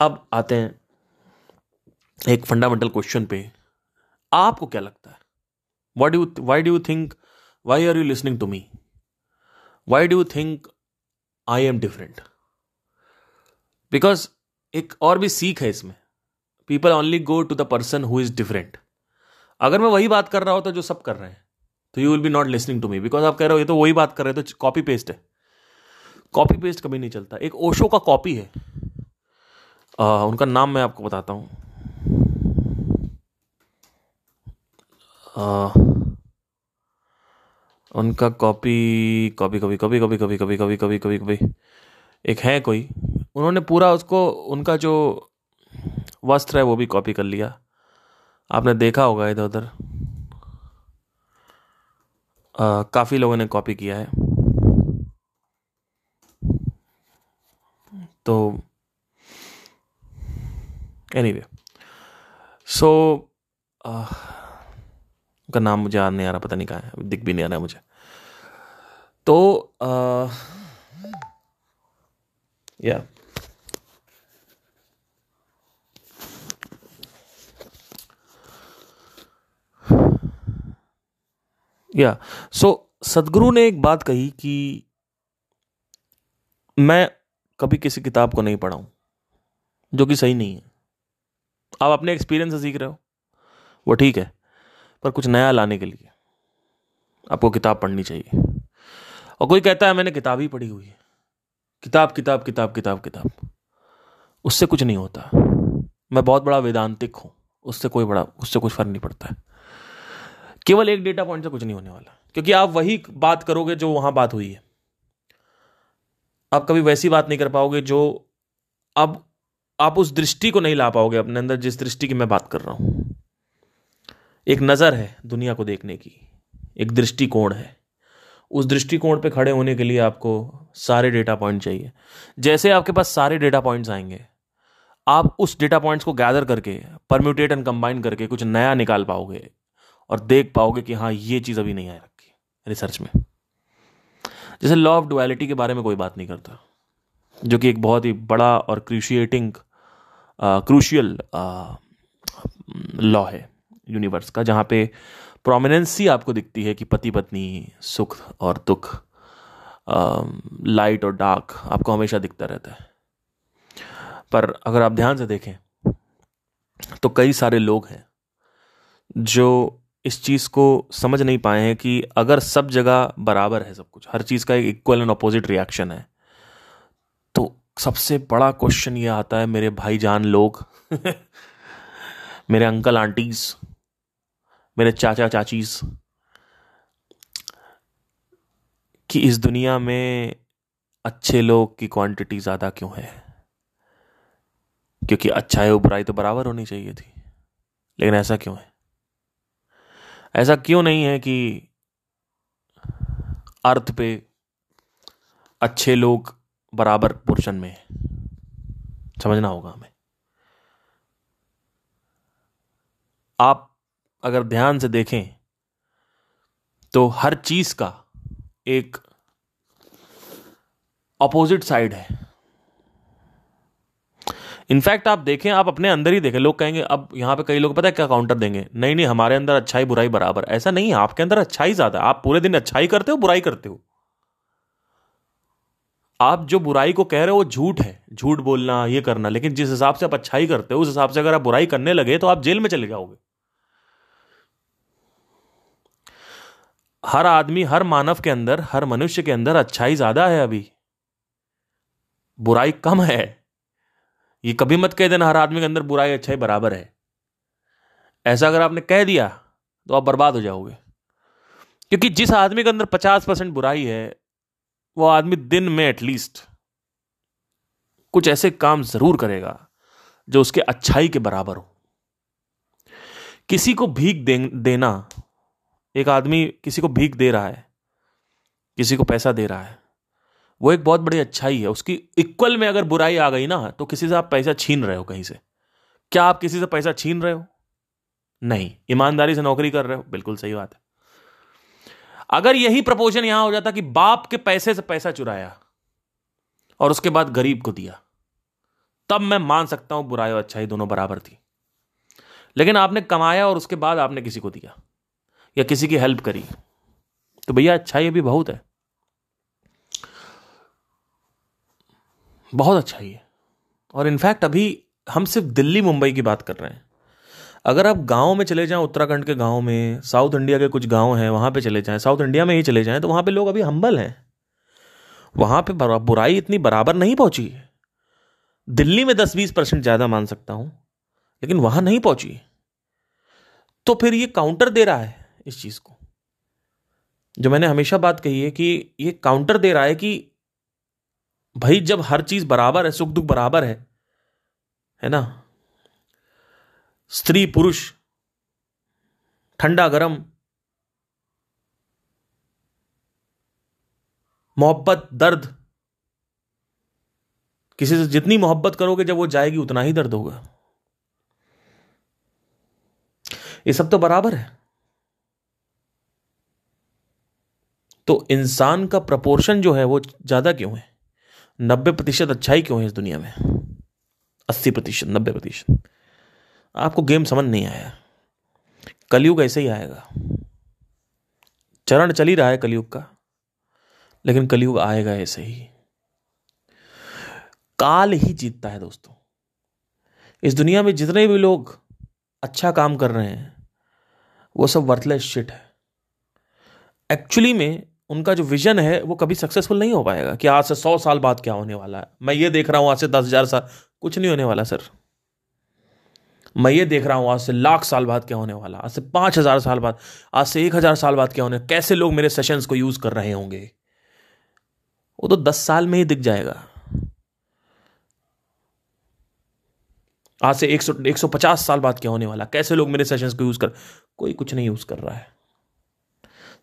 [0.00, 0.80] अब आते हैं
[2.28, 3.50] एक फंडामेंटल क्वेश्चन पे।
[4.32, 5.18] आपको क्या लगता है?
[5.96, 7.14] Why do why do you think
[7.66, 8.70] why are you listening to me
[9.88, 10.66] why do you think
[11.48, 12.20] I am different
[13.92, 14.28] because
[14.74, 15.94] एक और भी सीख है इसमें।
[16.70, 18.76] People only go to the person who is different
[19.60, 21.42] अगर मैं वही बात कर रहा हूँ तो जो सब कर रहे हैं
[21.94, 23.76] तो you will be not listening to me because आप कह रहे हो ये तो
[23.76, 25.20] वही बात कर रहे हो तो कॉपी पेस्ट है
[26.34, 28.50] कॉपी पेस्ट कभी नहीं चलता एक ओशो का कॉपी है
[29.98, 31.48] आ, उनका नाम मैं आपको बताता हूँ
[37.94, 41.38] उनका कॉपी कॉपी कभी कभी कभी कभी कभी कभी कॉपी कॉपी कॉपी
[42.24, 42.88] एक है कोई
[43.36, 44.92] उन्होंने पूरा उसको उनका जो
[46.24, 47.58] वस्त्र है, वो भी कॉपी कर लिया।
[48.50, 49.70] आपने देखा होगा इधर उधर।
[52.94, 54.06] काफ़ी लोगों ने कॉपी किया है।
[58.26, 58.34] तो
[61.16, 61.44] एनी वे
[62.68, 62.90] सो
[63.84, 67.48] का नाम मुझे याद नहीं आ रहा, पता नहीं कहा है, दिख भी नहीं आ
[67.48, 67.80] रहा मुझे।
[69.26, 69.74] तो
[72.84, 72.98] या
[81.94, 82.16] या
[82.52, 82.70] सो
[83.02, 84.82] सदगुरु ने एक बात कही कि
[86.78, 87.10] मैं
[87.60, 88.86] कभी किसी किताब को नहीं पढ़ा हूँ,
[89.92, 90.62] जो कि सही नहीं है।
[91.82, 92.96] आप अपने एक्सपीरियंस से सीख रहे हो,
[93.86, 94.32] वो ठीक है,
[95.02, 96.08] पर कुछ नया लाने के लिए
[97.32, 98.42] आपको किताब पढ़नी चाहिए।
[99.40, 100.96] और कोई कहता है, मैंने किताब ही पढ़ी हुई है।
[101.82, 103.30] किताब किताब किताब किताब किताब।
[104.44, 105.30] उससे कुछ नहीं होता।
[106.12, 107.30] मैं बहुत बड़ा वेदांतिक हूँ,
[107.64, 109.53] उससे कोई बड़ा, उससे कुछ फ़र्क नहीं पड़ता है।
[110.66, 113.90] केवल एक डेटा पॉइंट से कुछ नहीं होने वाला। क्योंकि आप वही बात करोगे जो
[113.90, 114.62] वहाँ बात हुई है।
[116.52, 118.28] आप कभी वैसी बात नहीं कर पाओगे जो
[118.96, 119.24] अब
[119.80, 122.60] आप उस दृष्टि को नहीं ला पाओगे अपने अंदर, जिस दृष्टि की मैं बात कर
[122.60, 123.16] रहा हूँ।
[124.46, 126.12] एक नज़र है दुनिया को देखने की।
[126.76, 127.76] एक दृष्टिकोण है।
[128.50, 131.92] उस दृष्टिकोण पे खड़े होने के लिए आपको सारे डेटा पॉइंट चाहिए।
[132.38, 134.24] जैसे आपके पास सारे डेटा पॉइंट्स आएँगे,
[135.08, 139.50] आप उस डेटा पॉइंट्स को गैदर करके परम्यूटेट एंड कंबाइन करके कुछ नया निकाल पाओगे।
[140.10, 142.32] और देख पाओगे कि हाँ ये चीज़ अभी नहीं आ रखी
[142.66, 143.08] रिसर्च में।
[144.62, 146.58] जैसे लॉ ऑफ़ डुअलिटी के बारे में कोई बात नहीं करता,
[147.42, 149.52] जो कि एक बहुत ही बड़ा और क्रूशिएटिंग
[150.38, 151.18] क्रूशियल
[152.96, 153.48] लॉ है
[153.88, 154.88] यूनिवर्स का, जहाँ पे
[155.44, 158.94] प्रोमिनेंसी आपको दिखती है कि पति पत्नी सुख और दुख
[160.66, 162.92] लाइट और डार्क आपको हमेशा दिखता रहता है।
[164.32, 165.54] पर अगर आप ध्यान से देखें
[167.02, 168.04] तो कई सारे लोग हैं,
[169.16, 173.90] जो इस चीज़ को समझ नहीं पाए हैं कि अगर सब जगह बराबर है सब
[173.90, 176.06] कुछ, हर चीज़ का एक इक्वल एंड अपोजिट रिएक्शन है
[177.34, 180.64] तो सबसे बड़ा क्वेश्चन ये आता है, मेरे भाईजान लोग,
[182.50, 183.54] मेरे अंकल आंटीज
[184.76, 185.80] मेरे चाचा चाचीज,
[189.10, 190.36] कि इस दुनिया में
[191.04, 193.10] अच्छे लोग की क्वांटिटी ज़्यादा क्यों है?
[195.02, 197.12] क्योंकि अच्छाई और बुराई तो बराबर होनी चाहिए थी,
[197.98, 198.73] लेकिन ऐसा क्यों है?
[200.34, 201.68] ऐसा क्यों नहीं है कि
[203.64, 204.26] अर्थ पे
[205.60, 206.34] अच्छे लोग
[206.74, 207.76] बराबर पोर्शन में
[209.24, 209.90] समझना होगा हमें।
[213.40, 213.70] आप
[214.22, 215.34] अगर ध्यान से देखें
[216.92, 217.92] तो हर चीज़ का
[218.66, 218.96] एक
[221.20, 222.33] अपोजिट साइड है।
[224.70, 227.74] इनफैक्ट आप देखें, आप अपने अंदर ही देखें, लोग कहेंगे, अब यहाँ पे कई लोग,
[227.76, 228.66] पता है क्या काउंटर देंगे?
[228.74, 232.20] नहीं नहीं, हमारे अंदर अच्छाई, बुराई बराबर ऐसा नहीं है, आपके अंदर अच्छाई ज़्यादा आप
[232.24, 233.80] पूरे दिन अच्छाई करते हो, बुराई करते हो।
[236.20, 239.54] आप जो बुराई को कह रहे हो, वो झूठ है। झूठ बोलना, ये करना, लेकिन
[239.54, 242.18] जिस हिसाब से आप अच्छाई करते हो, उस हिसाब से अगर आप बुराई करने लगे
[242.18, 243.16] तो आप जेल में चले जाओगे।
[247.04, 250.66] हर आदमी, हर मानव के अंदर, हर मनुष्य के अंदर अच्छाई ज़्यादा है अभी।
[252.38, 253.43] बुराई कम है।
[254.44, 256.92] ये कभी मत कह देना हर आदमी के अंदर बुराई अच्छाई बराबर है।
[258.26, 259.28] ऐसा अगर आपने कह दिया
[259.86, 260.76] तो आप बर्बाद हो जाओगे।
[261.90, 264.16] क्योंकि जिस आदमी के अंदर पचास परसेंट बुराई है
[264.96, 266.42] वो आदमी दिन में एटलीस्ट
[268.14, 269.58] कुछ ऐसे काम ज़रूर करेगा
[270.28, 271.70] जो उसके अच्छाई के बराबर हो।
[273.48, 275.08] किसी को भीख दे, देना
[275.94, 277.66] एक आदमी किसी को भीख दे रहा है
[278.78, 279.78] किसी को पैसा दे रहा है
[280.60, 283.84] वो एक बहुत बड़ी अच्छाई है। उसकी इक्वल में अगर बुराई आ गई ना तो
[283.86, 285.38] किसी से आप पैसा छीन रहे हो कहीं से।
[286.12, 287.44] क्या आप किसी से पैसा छीन रहे हो?
[288.42, 290.04] नहीं। ईमानदारी से नौकरी कर रहे हो?
[290.10, 290.80] बिल्कुल सही बात है।
[292.30, 295.56] अगर यही प्रपोजन यहाँ हो जाता कि बाप के पैसे से पैसा चुराया
[296.80, 298.00] और उसके बाद गरीब को दिया,
[299.10, 301.38] तब मैं मान सकता हूँ बुराई और अच्छाई दोनों बराबर थी।
[302.56, 304.74] लेकिन आपने कमाया और उसके बाद आपने किसी को दिया
[305.56, 306.44] या किसी की हेल्प करी
[307.48, 308.60] तो भैया अच्छाई अभी बहुत है।
[312.54, 313.22] बहुत अच्छाई है
[313.94, 314.66] और इनफैक्ट अभी
[315.06, 316.82] हम सिर्फ़ दिल्ली, मुंबई की बात कर रहे हैं।
[317.66, 321.16] अगर आप गाँव में चले जाएँ, उत्तराखंड के गाँव में साउथ इंडिया के कुछ गाँव
[321.16, 323.48] हैं, वहाँ पे चले जाएँ साउथ इंडिया में ही चले जाएँ तो वहाँ पे लोग
[323.48, 324.14] अभी हम्बल हैं।
[325.34, 327.52] वहाँ पे बुराई इतनी बराबर नहीं पहुँची।
[328.68, 330.66] दिल्ली में दस बीस परसेंट ज़्यादा मान सकता हूँ,
[331.42, 332.40] लेकिन वहाँ नहीं पहुँची।
[333.86, 335.96] तो फिर ये काउंटर दे रहा है इस चीज़ को।
[337.38, 340.12] जो मैंने हमेशा बात कही है कि ये काउंटर दे रहा है कि
[341.56, 343.86] भाई, जब हर चीज़ बराबर है, सुख दुख बराबर है
[345.02, 345.42] है ना?
[347.08, 347.92] स्त्री, पुरुष,
[349.60, 350.24] ठंडा गरम,
[354.58, 355.56] मोहब्बत, दर्द,
[357.78, 360.48] किसी से जितनी मोहब्बत करोगे, जब वो जाएगी, उतना ही दर्द होगा।
[363.66, 364.58] ये सब तो बराबर है।
[368.08, 370.93] तो इंसान का प्रपोर्शन जो है, वो ज़्यादा क्यों है?
[371.60, 373.32] नब्बे प्रतिशत अच्छाई क्यों है इस दुनिया में?
[374.48, 375.82] अस्सी प्रतिशत, नब्बे प्रतिशत।
[376.76, 377.98] आपको गेम समझ नहीं आया।
[379.10, 380.08] कलयुग ऐसे ही आएगा।
[381.88, 383.06] चरण चल ही रहा है कलयुग का,
[384.26, 385.68] लेकिन कलयुग आएगा ऐसे ही।
[387.78, 389.14] काल ही जीतता है दोस्तों।
[390.42, 391.80] इस दुनिया में जितने भी लोग
[392.42, 393.68] अच्छा काम कर रहे हैं,
[394.56, 395.74] वो सब वर्थलेस शिट है।
[397.12, 400.74] एक्चुअली में उनका जो विजन है, वो कभी सक्सेसफुल नहीं हो पाएगा कि आज से
[400.74, 403.24] सौ साल बाद क्या होने वाला है। मैं ये देख रहा हूँ आज से दस
[403.26, 403.68] हज़ार साल,
[404.02, 404.82] कुछ नहीं होने वाला, सर।
[406.56, 409.00] मैं ये देख रहा हूँ आज से लाख साल बाद क्या होने वाला, आज से
[409.02, 409.98] पाँच हज़ार साल बाद,
[410.34, 413.12] आज से एक हज़ार साल बाद क्या होने, कैसे लोग मेरे सेशंस को यूज़ कर
[413.12, 413.70] रहे होंगे?
[415.18, 416.62] वो तो दस साल में ही दिख जाएगा।
[420.40, 423.04] आज से एक सौ एक सौ पचास साल बाद क्या होने वाला, कैसे लोग मेरे
[423.04, 423.72] सेशंस को यूज़ कर,
[424.16, 425.26] कोई कुछ नहीं यूज़ कर रहा है।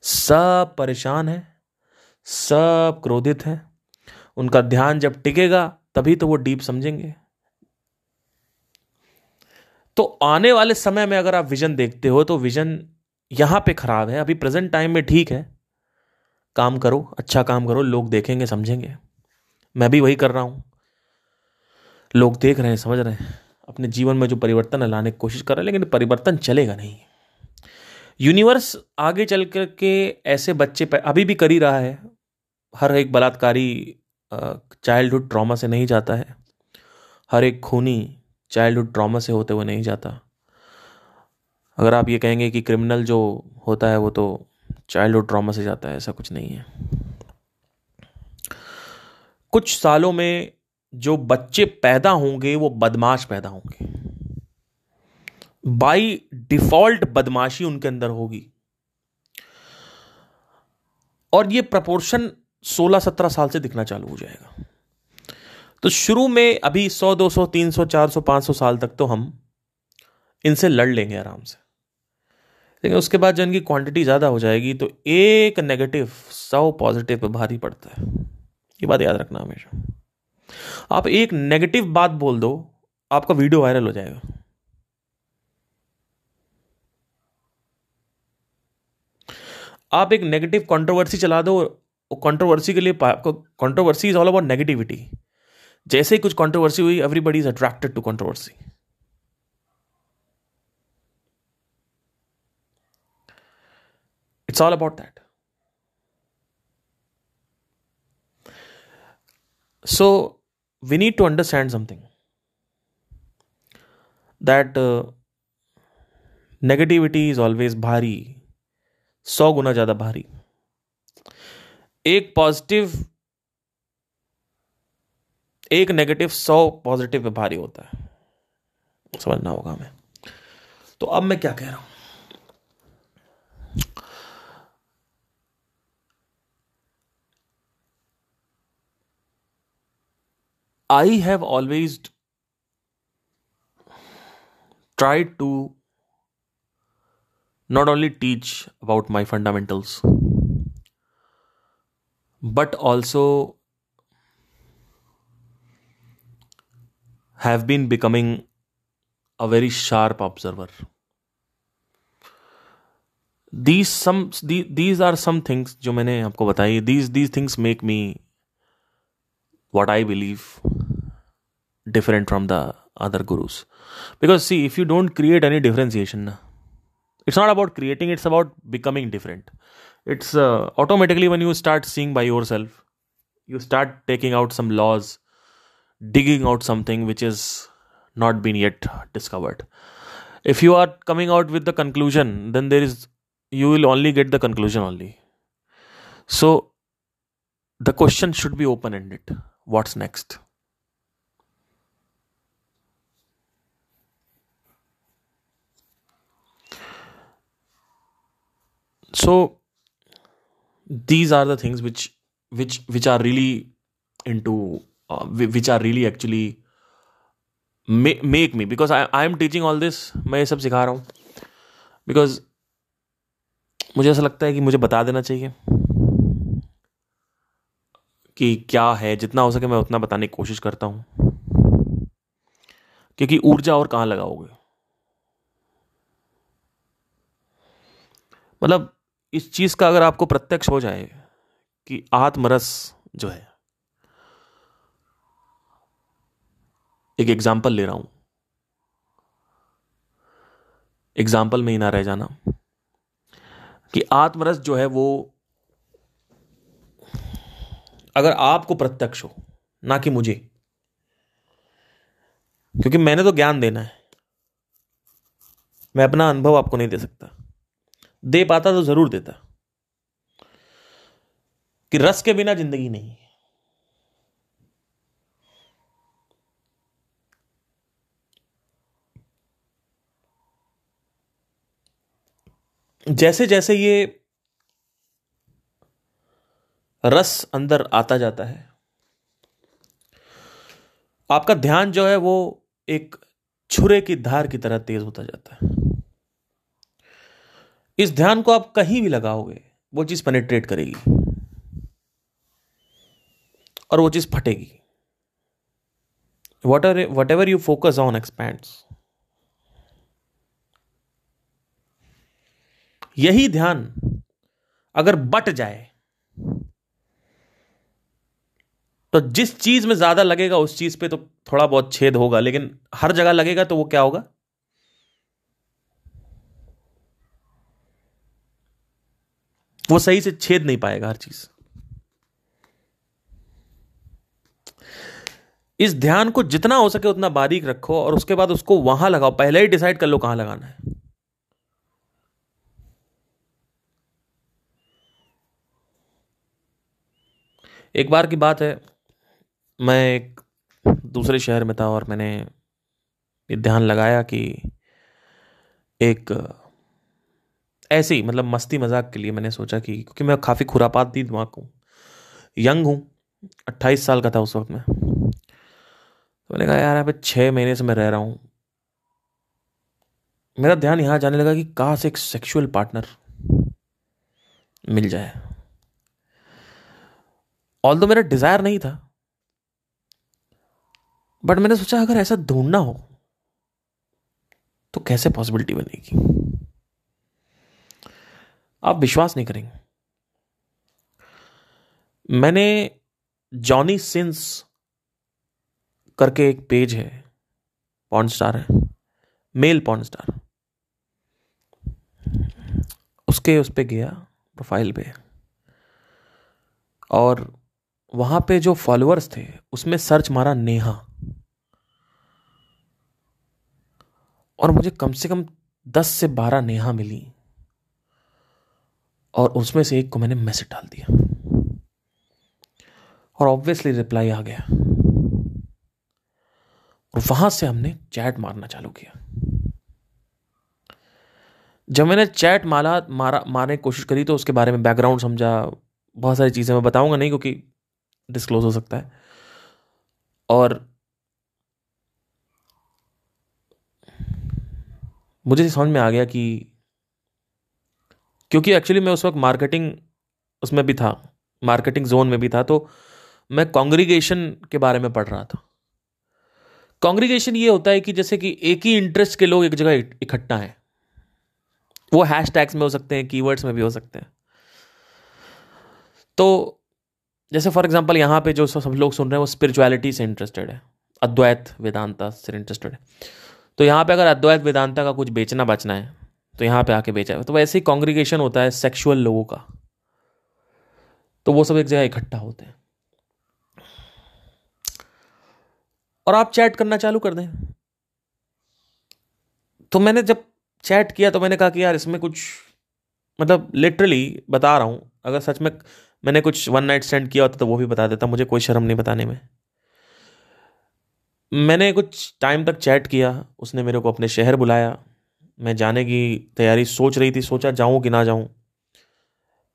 [0.03, 1.47] सब परेशान है,
[2.27, 3.61] सब क्रोधित है।
[4.37, 7.13] उनका ध्यान जब टिकेगा, तभी तो वो डीप समझेंगे।
[9.97, 12.79] तो आने वाले समय में अगर आप विजन देखते हो तो विजन
[13.31, 15.45] यहाँ पे खराब है। अभी प्रेजेंट टाइम में ठीक है।
[16.55, 18.95] काम करो अच्छा काम करो, लोग देखेंगे, समझेंगे।
[19.75, 20.63] मैं भी वही कर रहा हूँ।
[22.15, 25.41] लोग देख रहे हैं, समझ रहे हैं। अपने जीवन में जो परिवर्तन लाने की कोशिश
[25.41, 26.97] कर रहे हैं, लेकिन परिवर्तन चलेगा नहीं।
[28.19, 29.91] यूनिवर्स आगे चल कर के
[30.25, 31.99] ऐसे बच्चे अभी भी कर ही रहा है।
[32.75, 33.95] हर एक बलात्कारी
[34.31, 36.35] चाइल्डहुड ट्रॉमा से नहीं जाता है।
[37.31, 38.17] हर एक खूनी
[38.51, 40.19] चाइल्डहुड ट्रॉमा से होते हुए नहीं जाता।
[41.77, 43.19] अगर आप ये कहेंगे कि क्रिमिनल जो
[43.67, 44.47] होता है वो तो
[44.89, 46.65] चाइल्डहुड ट्रॉमा से जाता है, ऐसा कुछ नहीं है।
[49.53, 50.51] कुछ सालों में
[50.93, 54.00] जो बच्चे पैदा होंगे, वो बदमाश पैदा होंगे।
[55.63, 58.45] बाई डिफ़ॉल्ट बदमाशी उनके अंदर होगी।
[61.33, 62.29] और ये प्रपोर्शन
[62.65, 64.63] 16-17 साल से दिखना चालू हो जाएगा।
[65.83, 69.31] तो शुरू में अभी 100 200 300 400 500 साल तक तो हम
[70.45, 71.57] इनसे लड़ लेंगे आराम से।
[72.83, 77.27] लेकिन उसके बाद जब इनकी क्वांटिटी ज़्यादा हो जाएगी तो एक नेगेटिव सौ पॉजिटिव पे
[77.29, 78.05] भारी पड़ता है।
[78.79, 79.81] ये बात याद रखना हमेशा।
[80.91, 82.51] आप एक नेगेटिव बात बोल दो,
[83.11, 84.21] आपका वीडियो वायरल हो जाएगा।
[89.91, 91.59] आप एक नेगेटिव कंट्रोवर्सी चला दो
[92.11, 94.99] कंट्रोवर्सी के लिए controversy is all about negativity
[95.87, 98.51] जैसे ही कुछ कंट्रोवर्सी हुई everybody is attracted to controversy
[104.49, 105.19] it's all about that
[109.85, 110.07] so
[110.83, 112.01] we need to understand something
[114.41, 114.77] that
[116.61, 118.15] negativity is always भारी
[119.27, 120.25] सौ गुना ज़्यादा भारी।
[122.05, 122.91] एक पॉजिटिव
[125.71, 128.09] एक नेगेटिव सौ पॉजिटिव पे भारी होता है।
[129.13, 129.91] समझना होगा हमें।
[131.01, 131.89] तो अब मैं क्या कह रहा हूँ?
[140.89, 141.99] I have always
[144.97, 145.75] tried to
[147.70, 150.00] not only teach about my fundamentals
[152.42, 153.56] but also
[157.46, 158.44] have been becoming
[159.38, 160.68] a very sharp observer
[163.52, 167.98] these some these are some things जो मैंने आपको बताई these these things make me
[169.70, 170.60] what I believe
[171.90, 172.74] different from the
[173.06, 173.64] other gurus
[174.20, 176.32] because see if you don't create any differentiation
[177.27, 179.49] it's not about creating it's about becoming different.
[180.05, 182.83] It's uh, automatically when you start seeing by yourself
[183.47, 185.19] you start taking out some laws
[186.11, 187.67] digging out something which is
[188.15, 189.65] not been yet discovered.
[190.43, 193.07] If you are coming out with the conclusion then there is
[193.51, 195.19] you will only get the conclusion only.
[196.27, 196.71] So
[197.79, 200.39] the question should be open ended what's next
[209.13, 209.57] so
[210.89, 212.13] these are the things which
[212.51, 213.67] which which are really
[214.25, 216.59] into uh, which are really actually
[217.87, 220.93] make, make me because I I am teaching all this मैं ये सब सिखा रहा
[220.93, 221.05] हूँ
[222.07, 222.39] because
[223.97, 225.53] मुझे ऐसा लगता है कि मुझे बता देना चाहिए
[228.37, 231.05] कि क्या है जितना हो सके मैं उतना बताने की कोशिश करता हूँ
[233.17, 234.49] क्योंकि ऊर्जा और कहाँ लगाओगे
[238.63, 238.93] मतलब
[239.33, 241.03] इस चीज़ का अगर आपको प्रत्यक्ष हो जाए
[241.87, 242.71] कि आत्मरस
[243.15, 243.47] जो है,
[247.19, 248.07] एक एग्ज़ाम्पल ले रहा हूँ।
[251.15, 252.27] एग्ज़ाम्पल में ही ना रह जाना
[253.93, 255.33] कि आत्मरस जो है वो,
[258.15, 259.33] अगर आपको प्रत्यक्ष हो,
[259.83, 260.33] ना कि मुझे,
[262.75, 263.99] क्योंकि मैंने तो ज्ञान देना है,
[265.95, 267.37] मैं अपना अनुभव आपको नहीं दे सकता।
[268.23, 269.31] दे पाता तो ज़रूर देता।
[271.91, 273.15] कि रस के बिना ज़िंदगी नहीं
[283.07, 284.03] जैसे जैसे ये
[287.03, 288.69] रस अंदर आता जाता है,
[291.29, 292.33] आपका ध्यान जो है वो
[292.87, 293.15] एक
[293.71, 295.80] छुरे की धार की तरह तेज होता जाता है।
[297.99, 299.61] इस ध्यान को आप कहीं भी लगाओगे,
[299.93, 300.93] वो चीज़ पेनेट्रेट करेगी।
[303.91, 304.71] और वो चीज़ फटेगी।
[306.85, 308.83] Whatever whatever you focus on expands
[313.17, 313.85] यही ध्यान
[314.95, 315.87] अगर बट जाए
[319.13, 322.69] तो जिस चीज़ में ज़्यादा लगेगा, उस चीज़ पे तो थोड़ा बहुत छेद होगा, लेकिन
[322.95, 324.23] हर जगह लगेगा तो वो क्या होगा?
[329.91, 331.47] वो सही से छेद नहीं पाएगा हर चीज़।
[335.79, 339.31] इस ध्यान को जितना हो सके उतना बारीक रखो और उसके बाद उसको वहाँ लगाओ।
[339.31, 340.77] पहले ही डिसाइड कर लो कहाँ लगाना है।
[347.95, 348.81] एक बार की बात है,
[349.79, 350.41] मैं एक
[351.05, 352.47] दूसरे शहर में था और मैंने
[353.49, 354.41] ध्यान लगाया कि
[356.01, 356.31] एक
[357.91, 361.23] ऐसे ही मतलब मस्ती मज़ाक के लिए मैंने सोचा कि, क्योंकि मैं काफ़ी खुरापात थी
[361.23, 361.69] दिमाग हूँ
[362.57, 363.01] यंग हूँ,
[363.67, 365.33] अट्ठाईस साल का था उस वक्त में। तो
[366.49, 368.39] मैंने कहा, यार पे छः महीने से मैं रह रहा हूँ।
[370.57, 373.05] मेरा ध्यान यहाँ जाने लगा कि कहाँ से एक सेक्सुअल पार्टनर
[374.89, 375.31] मिल जाए।
[377.83, 378.97] ऑल दो मेरा डिज़ायर नहीं था
[381.43, 382.99] बट मैंने सोचा, अगर ऐसा ढूंढना हो
[384.93, 386.17] तो कैसे पॉसिबिलिटी बनेगी?
[388.83, 389.71] आप विश्वास नहीं करेंगे।
[392.29, 392.91] मैंने
[393.53, 394.65] जॉनी सिंस
[396.17, 397.23] करके एक पेज है
[398.11, 398.65] पॉन स्टार है
[399.55, 400.39] मेल पॉन स्टार
[403.27, 404.09] उसके उस पर गया
[404.55, 405.13] प्रोफ़ाइल पे।
[407.11, 407.59] और
[408.15, 410.91] वहाँ पे जो फॉलोअर्स थे, उसमें सर्च मारा नेहा।
[414.59, 415.45] और मुझे कम से कम
[415.87, 417.33] दस से बारह नेहा मिली।
[419.35, 421.05] और उसमें से एक को मैंने मैसेज डाल दिया।
[423.39, 424.65] और ऑब्वियसली रिप्लाई आ गया।
[427.15, 429.19] और वहाँ से हमने चैट मारना चालू किया।
[431.89, 435.71] जब मैंने चैट मारा मारा, मारने की कोशिश करी तो उसके बारे में बैकग्राउंड समझा।
[436.17, 437.63] बहुत सारी चीज़ें मैं बताऊँगा नहीं क्योंकि
[438.31, 439.11] डिस्क्लोज हो सकता है।
[440.49, 440.89] और
[445.47, 446.70] मुझे समझ में आ गया कि
[448.51, 449.91] क्योंकि एक्चुअली मैं उस वक्त मार्केटिंग
[450.63, 451.11] उसमें भी था
[451.61, 452.87] मार्केटिंग जोन में भी था तो
[453.51, 455.61] मैं कॉन्ग्रीगेशन के बारे में पढ़ रहा था।
[457.01, 460.57] कॉन्ग्रीगेशन ये होता है कि जैसे कि एक ही इंटरेस्ट के लोग एक जगह इकट्ठा
[460.57, 460.75] हैं।
[462.11, 464.27] वो हैश टैग्स में हो सकते हैं कीवर्ड्स में भी हो सकते हैं।
[466.37, 466.47] तो
[467.51, 470.69] जैसे फॉर एग्ज़ाम्पल यहाँ पे जो सब लोग सुन रहे हैं, वो स्पिरिचुअलिटी से इंटरेस्टेड
[470.69, 470.81] है।
[471.21, 472.99] अद्वैत वेदांता से इंटरेस्टेड है।
[473.77, 476.13] तो यहाँ पे अगर अद्वैत वेदांता का कुछ बेचना बचना है
[476.59, 479.65] तो यहाँ पे आके बेचा। तो वैसे ही कॉन्ग्रीगेशन होता है सेक्सुअल लोगों का।
[481.45, 482.75] तो वो सब एक जगह इकट्ठा होते हैं।
[486.27, 487.47] और आप चैट करना चालू कर दें।
[489.91, 490.43] तो मैंने जब
[490.83, 492.41] चैट किया तो मैंने कहा कि यार इसमें कुछ
[493.39, 495.71] मतलब लिटरली बता रहा हूँ। अगर सच में
[496.23, 498.83] मैंने कुछ वन नाइट स्टैंड किया होता तो वो भी बता देता, मुझे कोई शर्म
[498.83, 499.39] नहीं बताने में।
[501.51, 504.97] मैंने कुछ टाइम तक चैट किया, उसने मेरे को अपने शहर बुलाया।
[505.61, 508.47] मैं जाने की तैयारी सोच रही थी, सोचा जाऊँ कि ना जाऊँ।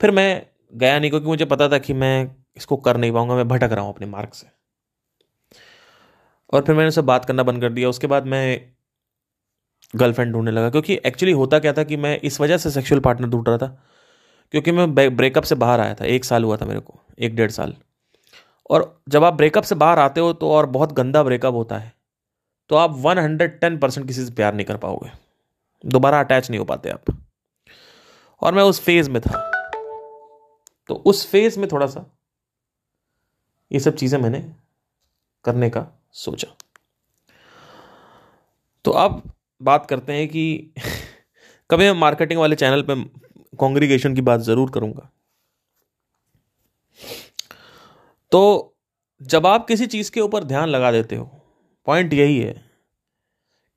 [0.00, 3.48] फिर मैं गया नहीं क्योंकि मुझे पता था कि मैं इसको कर नहीं पाऊँगा, मैं
[3.48, 4.46] भटक रहा हूँ अपने मार्ग से।
[6.52, 8.60] और फिर मैंने उससे बात करना बंद कर दिया। उसके बाद मैं
[9.94, 13.28] गर्लफ्रेंड ढूँढने लगा, क्योंकि एक्चुअली होता क्या था कि मैं इस वजह से सेक्सुअल पार्टनर
[13.28, 13.66] ढूंढ रहा था,
[14.54, 17.50] क्योंकि मैं ब्रेकअप से बाहर आया था। एक साल हुआ था मेरे को, एक डेढ़
[17.50, 17.74] साल।
[18.70, 21.92] और जब आप ब्रेकअप से बाहर आते हो तो और बहुत गंदा ब्रेकअप होता है
[22.70, 25.10] तो आप वन हंड्रेड टेन परसेंट किसी से प्यार नहीं कर पाओगे।
[25.84, 27.04] दोबारा अटैच नहीं हो पाते आप।
[28.42, 29.50] और मैं उस फ़ेज़ में था।
[30.88, 32.18] तो उस फ़ेज़ में थोड़ा सा
[33.72, 34.54] ये सब चीज़ें मैंने
[35.44, 36.48] करने का सोचा।
[38.84, 39.30] तो अब
[39.62, 40.70] बात करते हैं कि
[41.70, 43.04] कभी मैं मार्केटिंग वाले चैनल पे
[43.56, 45.10] कॉन्ग्रीगेशन की बात ज़रूर करूँगा।
[48.32, 48.76] तो
[49.22, 51.24] जब आप किसी चीज़ के ऊपर ध्यान लगा देते हो
[51.86, 52.65] पॉइंट यही है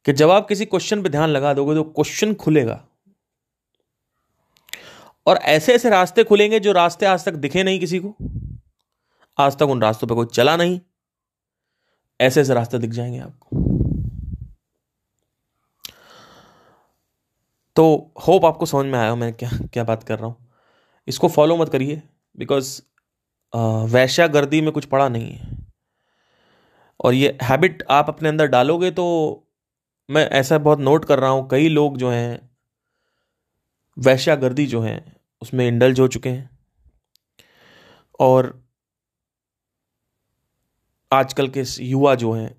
[0.06, 2.84] कि जब आप किसी क्वेश्चन पे ध्यान लगा दोगे तो क्वेश्चन खुलेगा।
[5.28, 8.16] और ऐसे ऐसे रास्ते खुलेंगे जो रास्ते आज तक दिखे नहीं किसी को।
[9.38, 10.80] आज तक उन रास्तों पे कोई चला नहीं।
[12.20, 13.58] ऐसे ऐसे रास्ते दिख जाएँगे आपको।
[17.76, 20.48] तो होप आपको समझ में आया हो मैं क्या क्या बात कर रहा हूँ।
[21.08, 22.02] इसको फॉलो मत करिए
[22.38, 22.82] बिकॉज़
[23.94, 25.58] वैश्या गर्दी में कुछ पड़ा नहीं है।
[27.00, 29.06] और ये हैबिट आप अपने अंदर डालोगे तो
[30.10, 32.50] मैं ऐसा बहुत नोट कर रहा हूँ, कई लोग जो हैं,
[33.98, 35.04] वैश्यागर्दी जो है,
[35.42, 36.50] उसमें इंडल्ज हो चुके हैं।
[38.20, 38.54] और
[41.12, 42.56] आजकल के युवा जो हैं,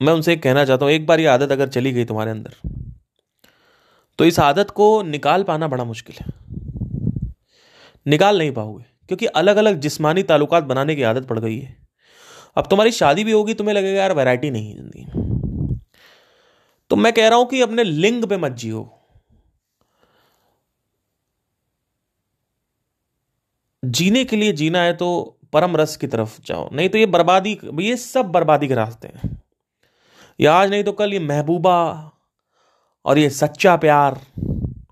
[0.00, 2.54] मैं उनसे कहना चाहता हूँ, एक बार ये आदत अगर चली गई तुम्हारे अंदर
[4.18, 6.26] तो इस आदत को निकाल पाना बड़ा मुश्किल है।
[8.06, 11.76] निकाल नहीं पाओगे, क्योंकि अलग अलग जिस्मानी ताल्लुकात बनाने की आदत पड़ गई है।
[12.56, 15.21] अब तुम्हारी शादी भी होगी, तुम्हें लगेगा, यार वैरायटी नहीं है ज़िंदगी
[16.92, 18.80] तो मैं कह रहा हूँ कि अपने लिंग पे मत जियो।
[23.82, 25.08] जीने के लिए जीना है तो
[25.52, 29.30] परम रस की तरफ़ जाओ। नहीं तो ये बर्बादी, ये सब बर्बादी के रास्ते हैं।
[30.40, 31.80] ये आज नहीं तो कल ये महबूबा
[33.04, 34.20] और ये सच्चा प्यार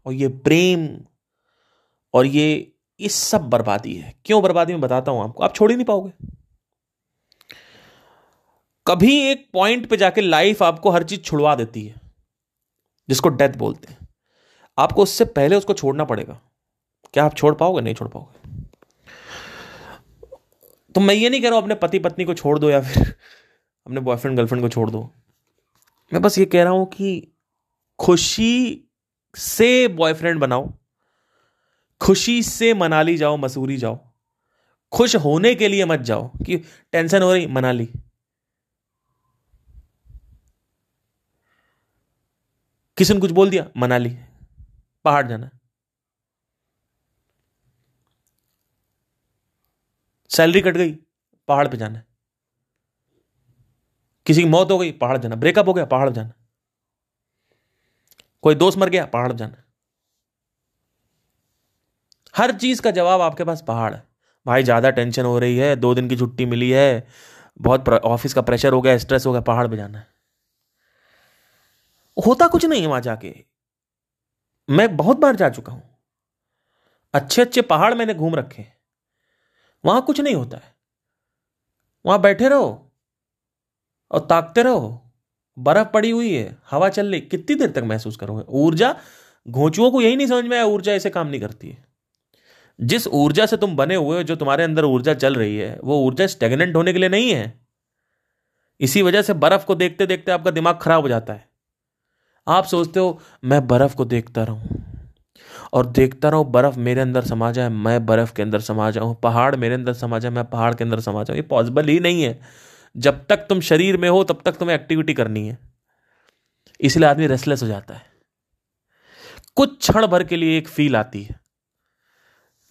[0.06, 0.88] और ये प्रेम
[2.14, 4.72] और ये ये सब बर्बादी है। क्यों बर्बादी?
[4.72, 6.12] में बताता हूँ आपको। आप छोड़ ही नहीं पाओगे।
[8.90, 12.00] कभी एक पॉइंट पे जाके लाइफ आपको हर चीज़ छुड़वा देती है,
[13.08, 14.08] जिसको डेथ बोलते हैं।
[14.78, 16.40] आपको उससे पहले उसको छोड़ना पड़ेगा।
[17.14, 17.80] क्या आप छोड़ पाओगे?
[17.80, 18.48] नहीं छोड़ पाओगे।
[20.94, 23.14] तो मैं ये नहीं कह रहा हूँ अपने पति पत्नी को छोड़ दो या फिर
[23.86, 25.02] अपने बॉयफ्रेंड गर्लफ्रेंड को छोड़ दो।
[26.12, 27.32] मैं बस ये कह रहा हूँ कि
[27.98, 28.84] खुशी
[29.34, 30.72] से बॉयफ्रेंड बनाओ,
[32.00, 33.98] खुशी से मनाली जाओ, मसूरी जाओ।
[34.92, 36.56] खुश होने के लिए मत जाओ कि
[36.92, 37.88] टेंशन हो रही, मनाली।
[43.00, 43.66] किसी ने कुछ बोल दिया?
[43.76, 44.18] मनाली।
[45.04, 45.50] पहाड़ जाना।
[50.30, 50.92] सैलरी कट गई,
[51.48, 52.02] पहाड़ पे जाना।
[54.26, 56.32] किसी की मौत हो गई, पहाड़ जाना। ब्रेकअप हो गया, पहाड़ जाना।
[58.42, 59.64] कोई दोस्त मर गया, पहाड़ जाना।
[62.36, 64.08] हर चीज़ का जवाब आपके पास पहाड़ है।
[64.46, 67.06] भाई, ज़्यादा टेंशन हो रही है, दो दिन की छुट्टी मिली है,
[67.60, 70.09] बहुत ऑफ़िस का प्रेशर हो गया, स्ट्रेस हो गया, पहाड़ पे जाना है।
[72.26, 73.44] होता कुछ नहीं है वहाँ जाके।
[74.70, 75.98] मैं बहुत बार जा चुका हूँ।
[77.14, 78.66] अच्छे अच्छे पहाड़ मैंने घूम रखे
[79.84, 80.74] वहाँ कुछ नहीं होता है।
[82.06, 82.92] वहाँ बैठे रहो
[84.10, 85.12] और ताकते रहो।
[85.58, 88.44] बर्फ़ पड़ी हुई है, हवा चल रही कितनी देर तक महसूस करोगे?
[88.48, 89.00] ऊर्जा,
[89.48, 91.84] घोचुओं को यही नहीं समझ में आया, ऊर्जा ऐसे काम नहीं करती है।
[92.80, 96.06] जिस ऊर्जा से तुम बने हुए हो, जो तुम्हारे अंदर ऊर्जा चल रही है, वो
[96.06, 97.66] ऊर्जा स्टेगनेंट होने के लिए नहीं है।
[98.80, 101.49] इसी वजह से बर्फ़ को देखते देखते आपका दिमाग खराब हो जाता है।
[102.46, 104.78] आप सोचते हो, मैं बर्फ़ को देखता रहूँ।
[105.72, 109.54] और देखता रहूँ, बर्फ़ मेरे अंदर समा जाए मैं बर्फ़ के अंदर समा जाऊँ पहाड़
[109.56, 112.38] मेरे अंदर समा जाए मैं पहाड़ के अंदर समा जाऊँ ये पॉसिबल ही नहीं है।
[112.96, 115.58] जब तक तुम शरीर में हो, तब तक तुम्हें एक्टिविटी करनी है।
[116.80, 118.08] इसलिए आदमी रेस्टलेस हो जाता है।
[119.56, 121.38] कुछ क्षण भर के लिए एक फील आती है।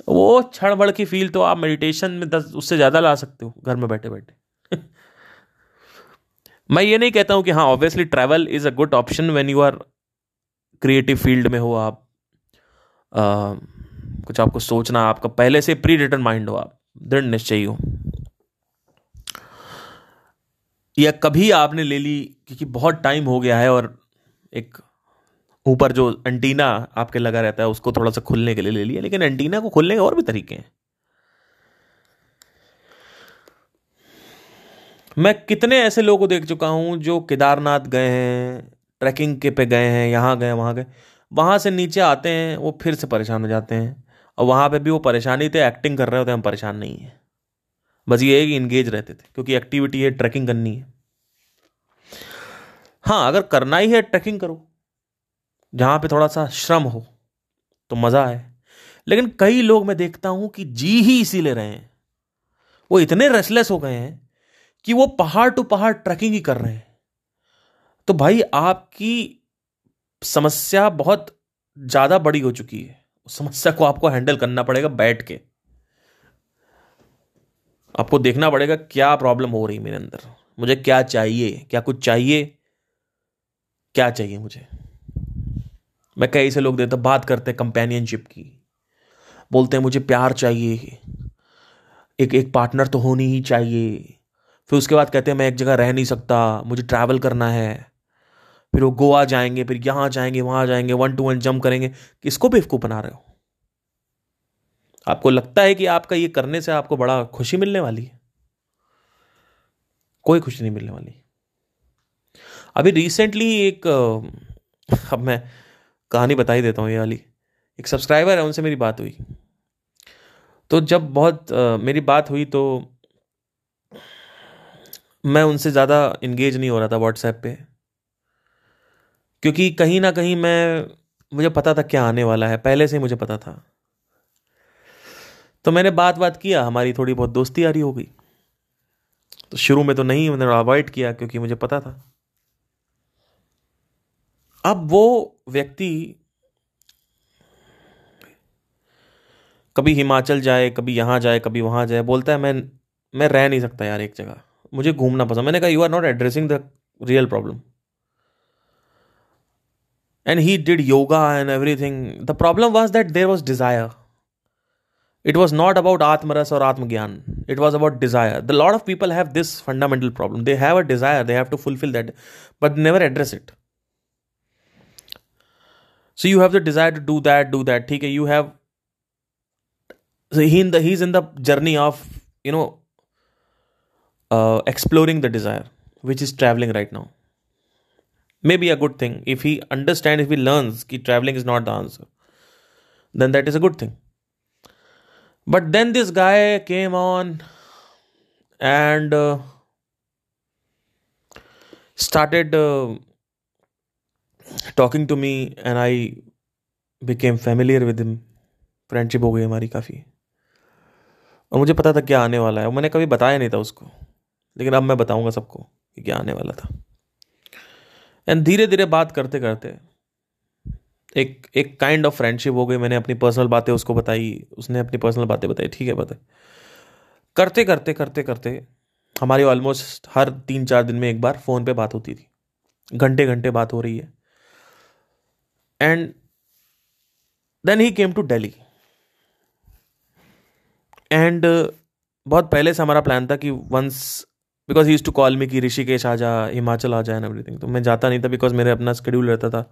[0.08, 3.54] वो क्षण भर की फील तो आप मेडिटेशन में दस, उससे ज़्यादा ला सकते हो,
[3.66, 4.34] घर में बैठे बैठे
[6.72, 9.60] मैं ये नहीं कहता हूँ कि हाँ obviously travel is a good option when you
[9.60, 9.76] are
[10.82, 12.08] creative field में हो आप।
[13.14, 13.54] आ,
[14.28, 17.78] कुछ आपको सोचना आपका पहले से प्री रिटर्न माइंड हो आप। दृढ़ निश्चय हो।
[21.00, 24.08] या कभी आपने ले ली क्योंकि बहुत टाइम हो गया है और
[24.54, 24.78] एक
[25.66, 29.02] ऊपर जो एंटीना आपके लगा रहता है उसको थोड़ा सा खुलने के लिए ले लिया
[29.02, 30.72] लेकिन एंटीना को खुलने के और भी तरीके हैं।
[35.20, 39.66] मैं कितने ऐसे लोगों को देख चुका हूँ जो केदारनाथ गए हैं, ट्रैकिंग के पे
[39.66, 40.86] गए हैं, यहाँ गए, वहाँ गए।
[41.32, 44.04] वहाँ से नीचे आते हैं, वो फिर से परेशान हो जाते हैं।
[44.38, 47.12] और वहाँ पे भी वो परेशानी थे एक्टिंग कर रहे होते हम परेशान नहीं है।
[48.08, 50.94] बस ये है कि इंगेज रहते थे, क्योंकि एक्टिविटी है ट्रैकिंग करनी है।
[53.06, 54.62] हाँ अगर करना ही है ट्रैकिंग करो।
[55.74, 57.06] जहाँ पे थोड़ा सा श्रम हो
[57.92, 58.42] तो मज़ा आए
[59.08, 61.90] लेकिन कई लोग मैं देखता हूँ कि जी ही इसी ले रहे हैं।
[62.92, 64.29] वो इतने रेसलेस हो गए हैं
[64.90, 66.88] कि वो पहाड़ टू पहाड़ ट्रैकिंग ही कर रहे हैं।
[68.08, 69.42] तो भाई, आपकी
[70.24, 71.40] समस्या बहुत
[71.80, 75.40] ज़्यादा बड़ी हो चुकी है। उस समस्या को आपको हैंडल करना पड़ेगा बैठ के।
[78.00, 80.20] आपको देखना पड़ेगा क्या प्रॉब्लम हो रही मेरे अंदर।
[80.60, 81.68] मुझे क्या चाहिए?
[81.70, 82.58] क्या कुछ चाहिए?
[83.94, 84.68] क्या चाहिए मुझे?
[86.18, 88.64] मैं कई से लोग देता बात करते हैं कंपेनियनशिप की।
[89.52, 90.98] बोलते हैं, मुझे प्यार चाहिए।
[92.20, 94.19] एक एक पार्टनर तो होनी ही चाहिए।
[94.70, 97.74] फिर उसके बाद कहते हैं, मैं एक जगह रह नहीं सकता, मुझे ट्रैवल करना है।
[98.74, 101.88] फिर वो गोवा जाएँगे, फिर यहाँ जाएँगे, वहाँ जाएँगे वन टू वन जंप करेंगे।
[102.24, 103.26] किसको बेवकूफ़ बना रहे हो?
[105.08, 108.20] आपको लगता है कि आपका ये करने से आपको बड़ा खुशी मिलने वाली है?
[110.26, 111.14] कोई खुशी नहीं मिलने वाली।
[112.76, 113.88] अभी रिसेंटली एक,
[115.14, 115.42] अब मैं
[116.12, 117.22] कहानी बता ही देता हूँ ये वाली।
[117.80, 119.18] एक सब्सक्राइबर है, उनसे मेरी बात हुई।
[120.72, 121.52] तो जब बहुत,
[121.82, 122.62] मेरी बात हुई तो
[125.24, 127.58] मैं उनसे ज़्यादा इंगेज नहीं हो रहा था व्हाट्सएप पे।
[129.44, 130.86] क्योंकि कहीं ना कहीं मैं,
[131.34, 133.64] मुझे पता था क्या आने वाला है, पहले से ही मुझे पता था।
[135.66, 138.08] तो मैंने बात बात किया, हमारी थोड़ी बहुत दोस्ती यारी हो गई।
[139.52, 142.14] तो शुरू में तो नहीं, मैंने अवॉइड किया क्योंकि मुझे पता था।
[144.66, 146.16] अब वो व्यक्ति
[149.76, 152.54] कभी हिमाचल जाए, कभी यहाँ जाए, कभी वहाँ जाए, बोलता है, मैं
[153.14, 154.42] मैं रह नहीं सकता यार एक जगह।
[154.74, 156.64] मुझे घूमना पसंद मैंने कहा you are not addressing the
[157.02, 157.60] real problem
[160.26, 163.90] and he did yoga and everything the problem was that there was desire
[165.26, 169.12] it was not about आत्मरस और आत्मज्ञान it was about desire the lot of people
[169.12, 172.14] have this fundamental problem they have a desire they have to fulfil that
[172.62, 173.52] but never address it
[176.18, 178.52] so you have the desire to do that do that ठीक है you have
[180.32, 182.04] he he is in the journey of
[182.46, 182.79] you know
[184.31, 185.67] uh, exploring the desire
[186.01, 187.05] which is traveling right now
[188.43, 191.71] maybe a good thing if he understands if he learns that traveling is not the
[191.71, 192.05] answer
[193.15, 193.97] then that is a good thing
[195.47, 197.43] but then this guy came on
[198.61, 199.39] and uh,
[201.95, 202.95] started uh,
[204.77, 205.91] talking to me and i
[207.03, 208.15] became familiar with him
[208.91, 209.95] friendship हो गई हमारी काफ़ी
[211.53, 213.87] और मुझे पता था क्या आने वाला है मैंने कभी बताया नहीं था उसको
[214.58, 215.64] लेकिन अब मैं बताऊँगा सबको
[215.96, 216.70] कि क्या आने वाला था।
[218.28, 219.78] एंड धीरे धीरे बात करते करते
[221.16, 224.98] एक एक काइंड ऑफ़ फ्रेंडशिप हो गई। मैंने अपनी पर्सनल बातें उसको बताई, उसने अपनी
[224.98, 226.20] पर्सनल बातें बताई। ठीक है बताए
[227.36, 228.68] करते करते करते करते
[229.22, 232.28] हमारी ऑलमोस्ट हर तीन चार दिन में एक बार फ़ोन पे बात होती थी।
[232.94, 234.14] घंटे घंटे बात हो रही है।
[235.82, 236.14] And
[237.66, 238.54] then he came to Delhi
[241.12, 241.46] and
[242.28, 244.26] बहुत पहले से हमारा प्लान था कि once
[244.70, 247.68] because he to call me कि ऋषिकेश आ जा हिमाचल आ जाए एंड एवरीथिंग तो
[247.68, 249.70] मैं जाता नहीं था बिकॉज़ मेरे अपना स्कड्यूल रहता था.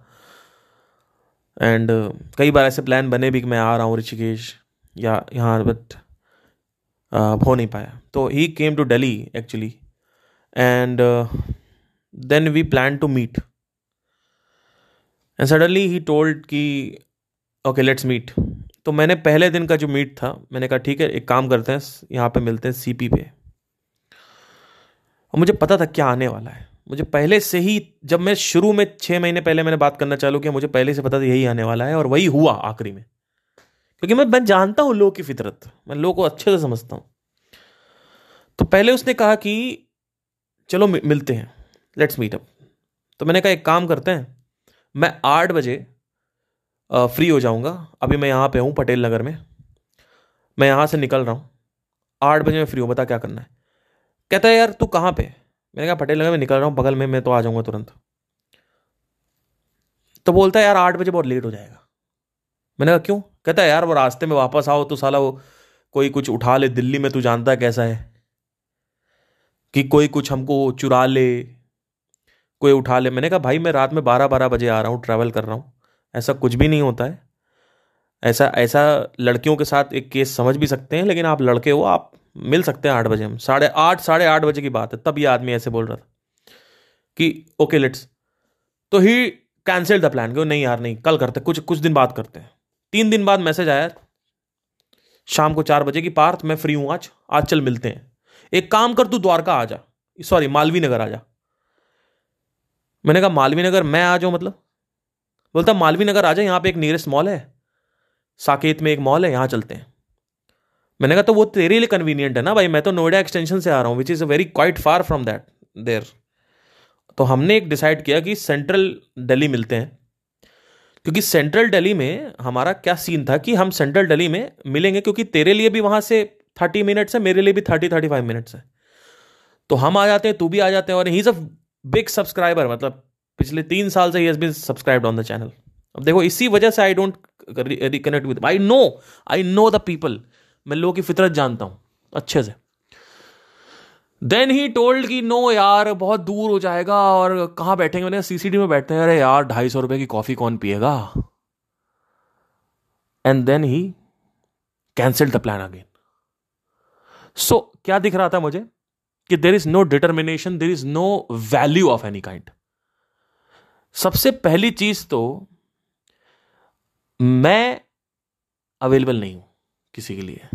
[1.56, 4.54] एंड uh, कई बार ऐसे प्लान बने भी कि मैं आ रहा हूँ ऋषिकेश
[4.96, 8.00] या यहाँ बट uh, हो नहीं पाया.
[8.14, 9.72] तो he came to Delhi actually
[10.56, 11.00] and
[12.14, 13.38] then we plan to meet
[15.38, 16.62] and suddenly he told कि
[17.64, 18.30] ओके लेट्स मीट
[18.84, 21.72] तो मैंने पहले दिन का जो मीट था मैंने कहा ठीक है एक काम करते
[21.72, 21.80] हैं
[22.12, 23.37] यहाँ पे मिलते हैं सीपी पे.
[25.34, 28.72] और मुझे पता था क्या आने वाला है। मुझे पहले से ही, जब मैं शुरू
[28.72, 31.44] में छः महीने पहले मैंने बात करना चालू किया, मुझे पहले से पता था यही
[31.44, 33.04] आने वाला है और वही हुआ आखिरी में।
[34.02, 37.04] क्योंकि मैं मैं जानता हूँ लोग की फितरत। मैं लोगों को अच्छे से समझता हूँ।
[38.58, 39.88] तो पहले उसने कहा कि,
[40.70, 41.52] चलो मिलते हैं।
[41.96, 42.46] लेट्स मीट अप
[43.20, 44.36] तो मैंने कहा, एक काम करते हैं।
[44.94, 45.76] मैं आठ बजे
[46.90, 47.70] फ्री हो जाऊँगा।
[48.02, 49.36] अभी मैं यहाँ पे हूँ, पटेल नगर में।
[50.58, 51.50] मैं यहाँ से निकल रहा हूँ।
[52.22, 53.57] आठ बजे मैं फ्री हूँ, बता क्या करना है?
[54.30, 55.22] कहता है, यार, तू कहाँ पे
[55.76, 57.92] मैंने कहा, पटेल नगर में निकल रहा हूँ, बगल में मैं तो आ जाऊँगा तुरंत.
[60.26, 61.88] तो बोलता है, यार, आठ बजे बहुत लेट हो जाएगा।
[62.80, 63.20] मैंने कहा, क्यों?
[63.20, 65.40] कहता है, यार, वो रास्ते में वापस आओ तो साला वो
[65.92, 68.22] कोई कुछ उठा ले, दिल्ली में तू जानता है कैसा है
[69.74, 71.42] कि कोई कुछ हमको चुरा ले,
[72.60, 75.02] कोई उठा ले। मैंने कहा, भाई, मैं रात में बारह बारह बजे आ रहा हूँ
[75.02, 75.80] ट्रैवल कर रहा हूँ।
[76.14, 77.28] ऐसा कुछ भी नहीं होता है।
[78.24, 81.82] ऐसा ऐसा लड़कियों के साथ एक केस समझ भी सकते हैं, लेकिन आप लड़के हो,
[81.82, 85.00] आप मिल सकते हैं आठ बजे हम। साढ़े आठ साढ़े आठ बजे की बात है,
[85.06, 86.06] तब ये आदमी ऐसे बोल रहा था
[87.16, 88.06] कि ओके लेट्स
[88.92, 89.26] तो ही
[89.66, 92.50] कैंसिल द प्लान क्यों नहीं यार, नहीं, कल करते, कुछ कुछ दिन बाद करते हैं।
[92.92, 93.90] तीन दिन बाद मैसेज आया,
[95.28, 98.06] शाम को चार बजे की पार्थ, मैं फ्री हूँ आज आज चल मिलते हैं।
[98.52, 99.78] एक काम कर, तू द्वारका आ जा
[100.18, 101.20] सॉरी मालवी नगर आ जा।
[103.04, 104.62] मैंने कहा, मालवी नगर मैं आ जाऊँ मतलब?
[105.54, 107.54] बोलता, मालवी नगर आ जा, यहाँ पे एक नियरेस्ट मॉल है,
[108.40, 109.86] साकेत में एक मॉल है, यहाँ चलते हैं।
[111.00, 112.68] मैंने कहा तो वो तेरे लिए कन्वीनियंट है ना भाई?
[112.68, 115.24] मैं तो नोएडा एक्सटेंशन से आ रहा हूँ which is a very quite far from
[115.24, 115.44] that
[115.84, 116.06] there
[117.18, 119.96] तो हमने एक डिसाइड किया कि सेंट्रल दिल्ली मिलते हैं।
[121.06, 125.24] क्योंकि सेंट्रल दिल्ली में हमारा क्या सीन था कि हम सेंट्रल दिल्ली में मिलेंगे क्योंकि
[125.26, 126.24] तेरे लिए भी वहाँ से
[126.56, 128.62] थर्टी मिनट्स है, मेरे लिए भी थर्टी थर्टी फाइव मिनट्स है।
[129.70, 131.32] तो हम आ जाते हैं, तू भी आ जाते हैं और he is a
[131.84, 133.02] big subscriber मतलब
[133.38, 135.50] पिछले तीन साल से he has been subscribed on the channel
[135.94, 137.14] अब देखो, इसी वजह से I don't
[137.58, 140.20] reconnect with I know I know the people
[140.68, 141.80] मैं लोगों की फितरत जानता हूँ,
[142.12, 142.54] अच्छे से।
[144.22, 148.04] देन ही टोल्ड कि नो यार, बहुत दूर हो जाएगा और कहाँ बैठेंगे?
[148.04, 151.12] मैंने सीसीडी में बैठते हैं। अरे यार, ढाई सौ रुपए की कॉफ़ी कौन पिएगा?
[153.24, 153.82] And then he
[154.96, 155.84] cancel the plan again
[157.36, 158.64] so क्या दिख रहा था मुझे?
[159.30, 162.50] कि there is no determination there is no value of any kind
[163.96, 165.20] सबसे पहली चीज़ तो
[167.20, 167.80] मैं
[168.80, 169.47] अवेलेबल नहीं हूँ।
[169.98, 170.48] किसी के लिए।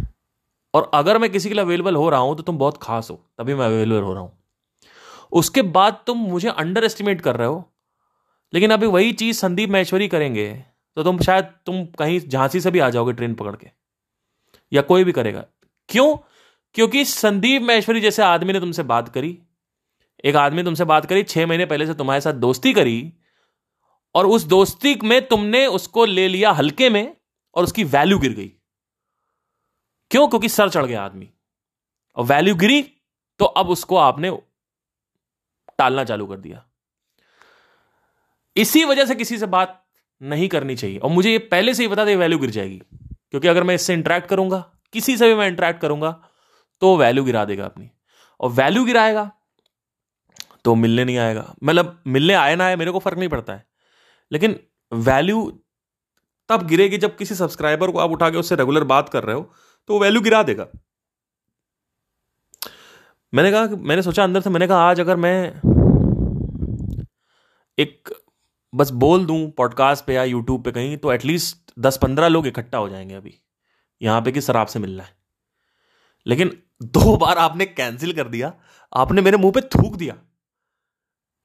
[0.73, 3.15] और अगर मैं किसी के लिए अवेलेबल हो रहा हूँ तो तुम बहुत खास हो,
[3.37, 4.31] तभी मैं अवेलेबल हो रहा हूँ।
[5.31, 7.63] उसके बाद तुम मुझे अंडर एस्टिमेट कर रहे हो,
[8.53, 10.51] लेकिन अभी वही चीज़ संदीप महेश्वरी करेंगे
[10.97, 13.67] तो तुम शायद, तुम कहीं झांसी से भी आ जाओगे ट्रेन पकड़ के,
[14.71, 15.43] या कोई भी करेगा।
[15.89, 16.15] क्यों?
[16.75, 19.37] क्योंकि संदीप महेश्वरी जैसे आदमी ने तुमसे बात करी,
[20.23, 23.13] एक आदमी तुमसे बात करी, छह महीने पहले से तुम्हारे साथ दोस्ती करी,
[24.15, 27.15] और उस दोस्ती में तुमने उसको ले लिया हल्के में,
[27.55, 28.51] और उसकी वैल्यू गिर गई।
[30.13, 30.27] क्यों?
[30.27, 31.29] क्योंकि सर चढ़ गया आदमी।
[32.15, 32.81] और वैल्यू गिरी
[33.39, 34.31] तो अब उसको आपने
[35.77, 36.65] टालना चालू कर दिया।
[38.55, 39.85] इसी वजह से किसी से बात
[40.21, 42.81] नहीं करनी चाहिए। और मुझे ये पहले से ही बता दे वैल्यू गिर जाएगी।
[43.31, 44.59] क्योंकि अगर मैं इससे इंटरेक्ट करूँगा,
[44.93, 46.11] किसी से भी मैं इंटरेक्ट करूँगा
[46.81, 47.89] तो वैल्यू गिरा देगा अपनी।
[48.39, 49.31] और वैल्यू गिराएगा
[50.65, 53.65] तो मिलने नहीं आएगा। मतलब मिलने आए ना आए, मेरे को फ़र्क नहीं पड़ता है।
[54.31, 54.59] लेकिन
[54.93, 55.63] वैल्यू
[56.49, 59.53] तब गिरेगी जब किसी सब्सक्राइबर को आप उठा के उससे रेगुलर बात कर रहे हो
[59.87, 60.67] तो वैल्यू गिरा देगा।
[63.33, 65.47] मैंने कहा मैंने सोचा अंदर से, मैंने कहा, आज अगर मैं
[67.79, 68.09] एक,
[68.75, 72.77] बस बोल दूँ पॉडकास्ट पे या यूट्यूब पे कहीं तो एटलीस्ट दस पंद्रह लोग इकट्ठा
[72.77, 73.39] हो जाएँगे अभी।
[74.01, 75.09] यहाँ पे कि सर आपसे मिलना है?
[76.27, 78.53] लेकिन दो बार आपने कैंसिल कर दिया।
[78.93, 80.15] आपने मेरे मुँह पे थूक दिया।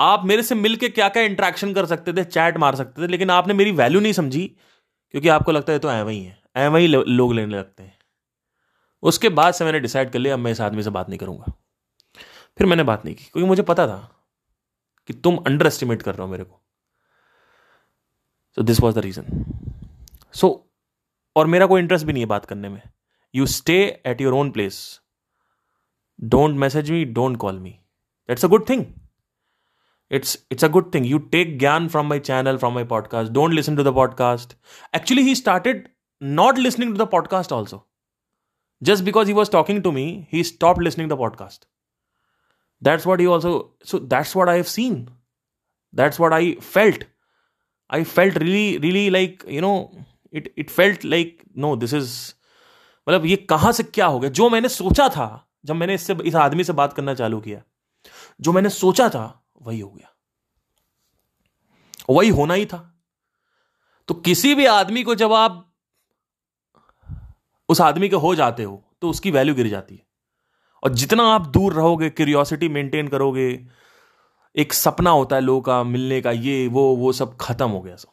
[0.00, 3.30] आप मेरे से मिलके क्या क्या इंट्रैक्शन कर सकते थे चैट मार सकते थे, लेकिन
[3.30, 4.56] आपने मेरी वैल्यू नहीं समझी,
[5.10, 7.97] क्योंकि आपको लगता है तो ऐ वही है, ऐ वही लोग लेने लगते हैं।
[9.02, 11.52] उसके बाद से मैंने डिसाइड कर लिया, अब मैं इस आदमी से बात नहीं करूँगा।
[12.58, 13.98] फिर मैंने बात नहीं की, क्योंकि मुझे पता था
[15.06, 16.60] कि तुम अंडर एस्टिमेट कर रहे हो मेरे को।
[18.56, 19.44] So this was the reason
[20.34, 20.48] so
[21.36, 22.80] और मेरा कोई इंटरेस्ट भी नहीं है बात करने में।
[23.34, 25.00] You stay at your own place
[26.20, 27.70] don't message me don't call me
[28.28, 28.84] that's a good thing
[30.10, 33.52] it's it's a good thing you take gyan from my channel from my podcast don't
[33.52, 34.56] listen to the podcast
[34.96, 35.88] actually he started
[36.22, 37.78] not listening to the podcast also.
[38.82, 41.64] Just because he was talking to me he stop listening the podcast
[42.82, 45.18] that's what you also so that's what I have seen
[45.94, 47.04] that's what I felt
[47.90, 49.90] I felt really really like you know
[50.32, 52.34] it it felt like no this is
[53.08, 54.30] मतलब ये कहाँ से क्या हो गया?
[54.30, 57.62] जो मैंने सोचा था, जब मैंने इससे, इस आदमी से बात करना चालू किया,
[58.40, 60.16] जो मैंने सोचा था, वही हो गया।
[62.10, 63.02] वही होना ही था।
[64.08, 65.67] तो किसी भी आदमी को जब आप
[67.68, 70.06] उस आदमी के हो जाते हो तो उसकी वैल्यू गिर जाती है।
[70.82, 73.48] और जितना आप दूर रहोगे क्यूरियोसिटी मेंटेन करोगे,
[74.54, 77.96] एक सपना होता है लोगों का, मिलने का, ये, वो वो सब खत्म हो गया
[77.96, 78.12] सब।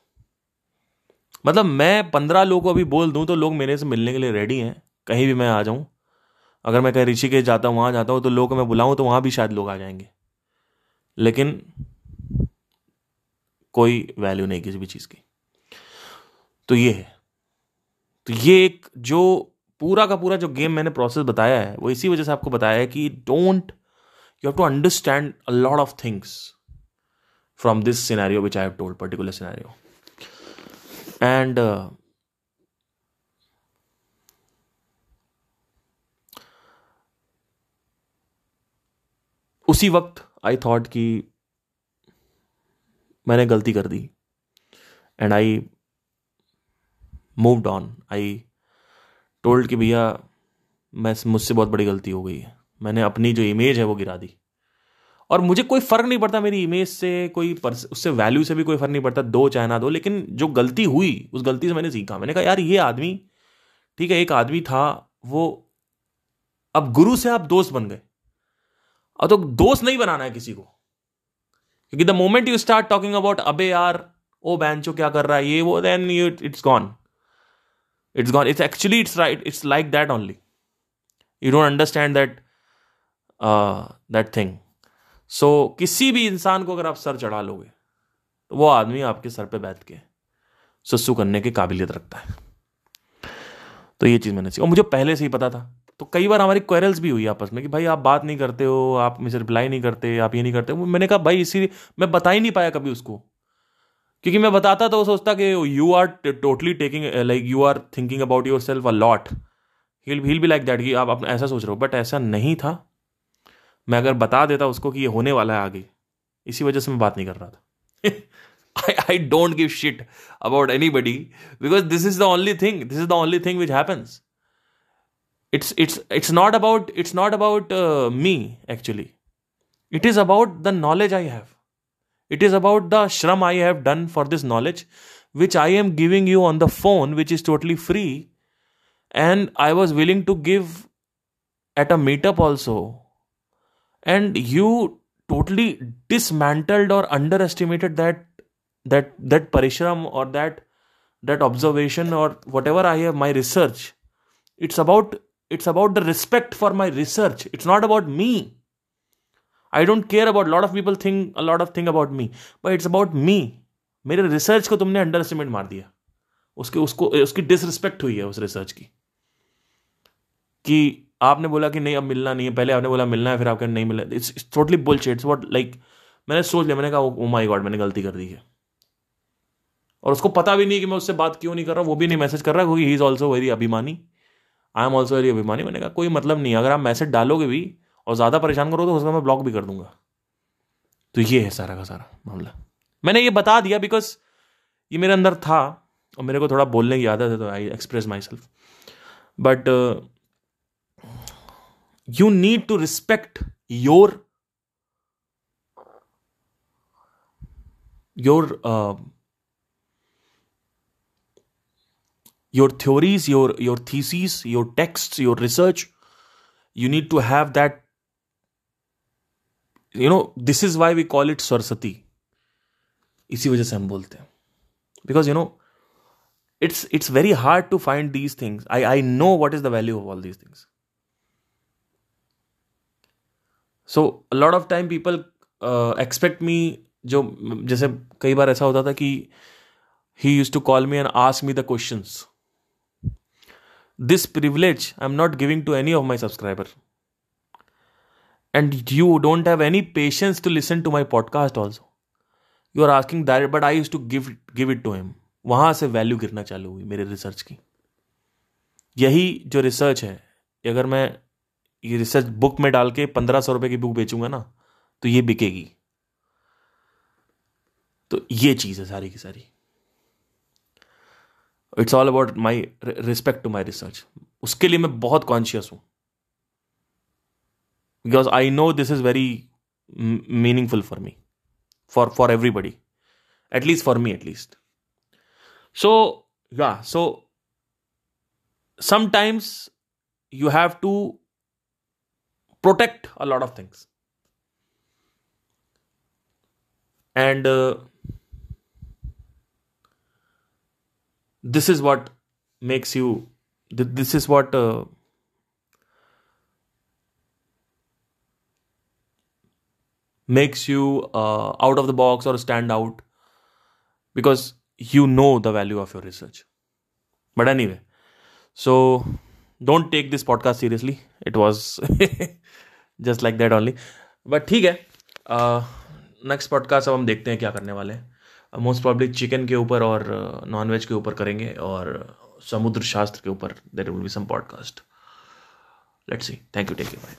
[1.46, 4.32] मतलब मैं पंद्रह लोगों को अभी बोल दूँ तो लोग मेरे से मिलने के लिए
[4.32, 5.86] रेडी हैं। कहीं भी मैं आ जाऊँ,
[6.66, 9.22] अगर मैं कहीं ऋषिकेश जाता हूँ, वहाँ जाता हूँ तो लोग मैं बुलाऊं तो वहाँ
[9.22, 10.10] भी शायद लोग आ जाएँगे।
[11.18, 11.62] लेकिन
[13.76, 15.18] कोई वैल्यू नहीं किसी भी चीज़ की।
[16.70, 17.15] तो ये है।
[18.28, 19.22] तो ये एक जो
[19.82, 22.78] पूरा का पूरा जो गेम मैंने प्रोसेस बताया है, वो इसी वजह से आपको बताया
[22.80, 23.72] है कि don't
[24.44, 26.38] you have to understand a lot of things
[27.60, 29.76] from this scenario which I have told particular scenario
[31.24, 31.60] and
[39.68, 41.06] उसी वक्त आई थॉट कि
[43.28, 44.10] मैंने गलती कर दी।
[45.20, 45.58] And I
[47.40, 48.44] moved on I
[49.44, 50.20] told कि भैया,
[50.96, 54.18] मैं मुझसे बहुत बड़ी गलती हो गई है। मैंने अपनी जो इमेज है वो गिरा
[54.18, 54.36] दी।
[55.30, 58.78] और मुझे कोई फ़र्क नहीं पड़ता मेरी इमेज से, कोई उससे वैल्यू से भी कोई
[58.78, 61.92] फ़र्क नहीं पड़ता, दो चाहे ना दो, लेकिन जो गलती हुई, उस गलती से मैंने
[61.92, 63.30] सीखा। मैंने कहा, यार, ये आदमी,
[63.98, 65.72] ठीक है, एक आदमी था, वो
[66.76, 68.00] अब गुरु से आप दोस्त बन गए।
[69.20, 70.62] अब तो दोस्त नहीं बनाना है किसी को।
[71.90, 74.14] क्योंकि the moment you start talking about अबे यार,
[74.44, 75.48] ओ बैंचो क्या कर रहा है?
[75.48, 76.96] ये, वो then you it's gone
[78.16, 78.48] it's gone.
[78.48, 79.42] It's actually it's right.
[79.46, 80.36] It's like that only.
[81.42, 82.36] You don't understand that
[83.42, 84.52] uh, that thing.
[85.32, 87.70] So किसी भी इंसान को अगर आप सर चढ़ा लोगे
[88.50, 89.96] तो वो आदमी आपके सर पे बैठ के
[90.84, 92.36] सस्सू करने की काबिलियत रखता है।
[94.00, 96.42] तो ये चीज़ मैंने सीखा। और मुझे पहले से ही पता था। तो कई बार
[96.42, 99.38] हमारी क्वेरल्स भी हुई आपस में कि भाई आप बात नहीं करते हो आप मुझे
[99.38, 102.52] रिप्लाई नहीं करते आप ये नहीं करते मैंने कहा भाई इसी मैं बता ही नहीं
[102.52, 103.24] पाया कभी उसको।
[104.26, 108.22] क्योंकि मैं बताता तो वो सोचता कि you are totally taking like you are thinking
[108.22, 109.28] about yourself a lot
[110.08, 112.72] he'll he'll be like that कि आप ऐसा सोच रहे हो बट ऐसा नहीं था।
[113.88, 115.84] मैं अगर बता देता उसको कि ये होने वाला है आगे,
[116.48, 118.10] इसी वजह से मैं बात नहीं कर रहा था।
[118.76, 120.06] I I don't give shit
[120.42, 121.18] about anybody
[121.62, 124.22] because this is the only thing this is the only thing which happens
[125.54, 127.74] it's it's it's not about it's not about
[128.14, 128.36] me
[128.70, 129.10] actually
[129.92, 131.46] it is about the knowledge I have
[132.30, 134.86] it is about the shram i have done for this knowledge
[135.44, 138.30] which i am giving you on the phone which is totally free.
[139.12, 140.88] And i was willing to give
[141.78, 143.02] at a meetup also.
[144.04, 148.26] And you totally dismantled or underestimated that
[148.86, 150.62] that that parishram or that
[151.24, 153.94] that observation or whatever i have my research.
[154.58, 155.16] It's about
[155.50, 157.48] it's about the respect for my research.
[157.52, 158.58] It's not about me
[159.78, 162.30] i don't care about a lot of people think, a lot of thing about me,
[162.66, 163.50] but it's about me.
[164.08, 165.92] मेरे research को तुमने under estimate मार दिया।
[166.58, 168.84] उसके, उसको, उसकी disrespect हुई है उस रिसर्च की।
[170.66, 173.48] कि आपने बोला कि नहीं, अब मिलना नहीं है। पहले आपने बोला मिलना है, फिर
[173.48, 175.82] आपका नहीं मिला it's totally bullshit it's what like
[176.30, 178.44] मैंने सोच लिया, मैंने कहा ओ माय गॉड मैंने गलती कर दी है।
[180.04, 182.08] और उसको पता भी नहीं कि मैं उससे बात क्यों नहीं कर रहा वो भी
[182.08, 184.06] नहीं मैसेज कर रहा क्योंकि ही इज़ ऑल्सो वेरी अभिमानी।
[184.76, 187.78] आई एम ऑल्सो वेरी अभिमानी। मैंने कहा, कोई मतलब नहीं अगर आप मैसेज डालोगे भी
[188.08, 189.92] और ज़्यादा परेशान करो तो उसका मैं ब्लॉक भी कर दूँगा।
[191.16, 192.52] तो ये है सारा का सारा मामला।
[193.04, 194.16] मैंने ये बता दिया बिकॉज़
[194.92, 195.62] ये मेरे अंदर था
[196.18, 198.48] और मेरे को थोड़ा बोलने की आदत है तो I express myself
[199.40, 199.68] but
[202.20, 204.24] you need to respect your
[208.18, 208.60] your
[212.54, 215.82] your theories, your your theses, your texts, your research
[216.76, 217.74] you need to have that
[219.96, 221.94] you know, this is why we call it saraswati
[223.30, 224.28] इसी वजह से हम बोलते हैं।
[225.08, 225.44] Because you know
[226.62, 230.00] it's it's very hard to find these things I I know what is the value
[230.00, 230.68] of all these things
[233.88, 235.24] so lot of time people
[236.02, 236.58] expect me
[237.06, 237.88] जो, जैसे
[238.22, 239.30] कई बार ऐसा होता था कि
[240.24, 242.04] he use to call me and ask me the question
[244.00, 246.66] this privilege I am not giving to any of my subscriber.
[248.58, 251.86] And you don't have any patience to listen to my podcast also.
[252.76, 254.30] You are asking that, but i used to give
[254.60, 255.14] give it to him.
[255.46, 257.58] वहाँ से value गिरना चालू हुई मेरे research की।
[258.98, 260.14] यही जो research है
[260.66, 261.04] अगर मैं
[261.86, 264.40] ये रिसर्च बुक में डाल के पंद्रह सौ रुपए की बुक बेचूँगा ना
[265.04, 265.72] तो ये बिकेगी।
[268.12, 269.44] तो ये चीज़ है सारी की सारी।
[271.80, 274.06] It's all about my respect to my research
[274.44, 275.82] उसके लिए मैं बहुत कॉन्शियस हूँ।
[278.06, 279.50] because i know this is very
[279.98, 281.18] m- meaningful for me.
[281.96, 282.80] For for everybody.
[283.52, 284.58] At least for me at least.
[285.74, 287.24] So yeah so
[288.80, 289.70] sometimes
[290.32, 291.18] you have to
[292.62, 293.88] protect a lot of things.
[297.16, 297.76] And uh,
[301.44, 302.10] this is what
[302.62, 303.30] makes you
[303.76, 304.86] th- this is what uh,
[310.28, 313.02] makes you uh, out of the box or stand out
[314.16, 316.44] because you know the value of your research
[317.38, 317.80] but anyway
[318.54, 319.06] so
[319.62, 321.80] don't take this podcast seriously it was
[323.00, 323.76] just like that only
[324.26, 324.74] but ठीक है
[326.28, 328.16] next podcast अब हम देखते हैं क्या करने वाले हैं
[328.54, 330.06] मोस्ट प्रॉब्ली चिकन के ऊपर और
[330.48, 331.92] नॉन वेज के ऊपर करेंगे और
[332.52, 334.82] समुद्र शास्त्र के ऊपर there will be some podcast
[336.10, 337.16] let's see thank you take you bye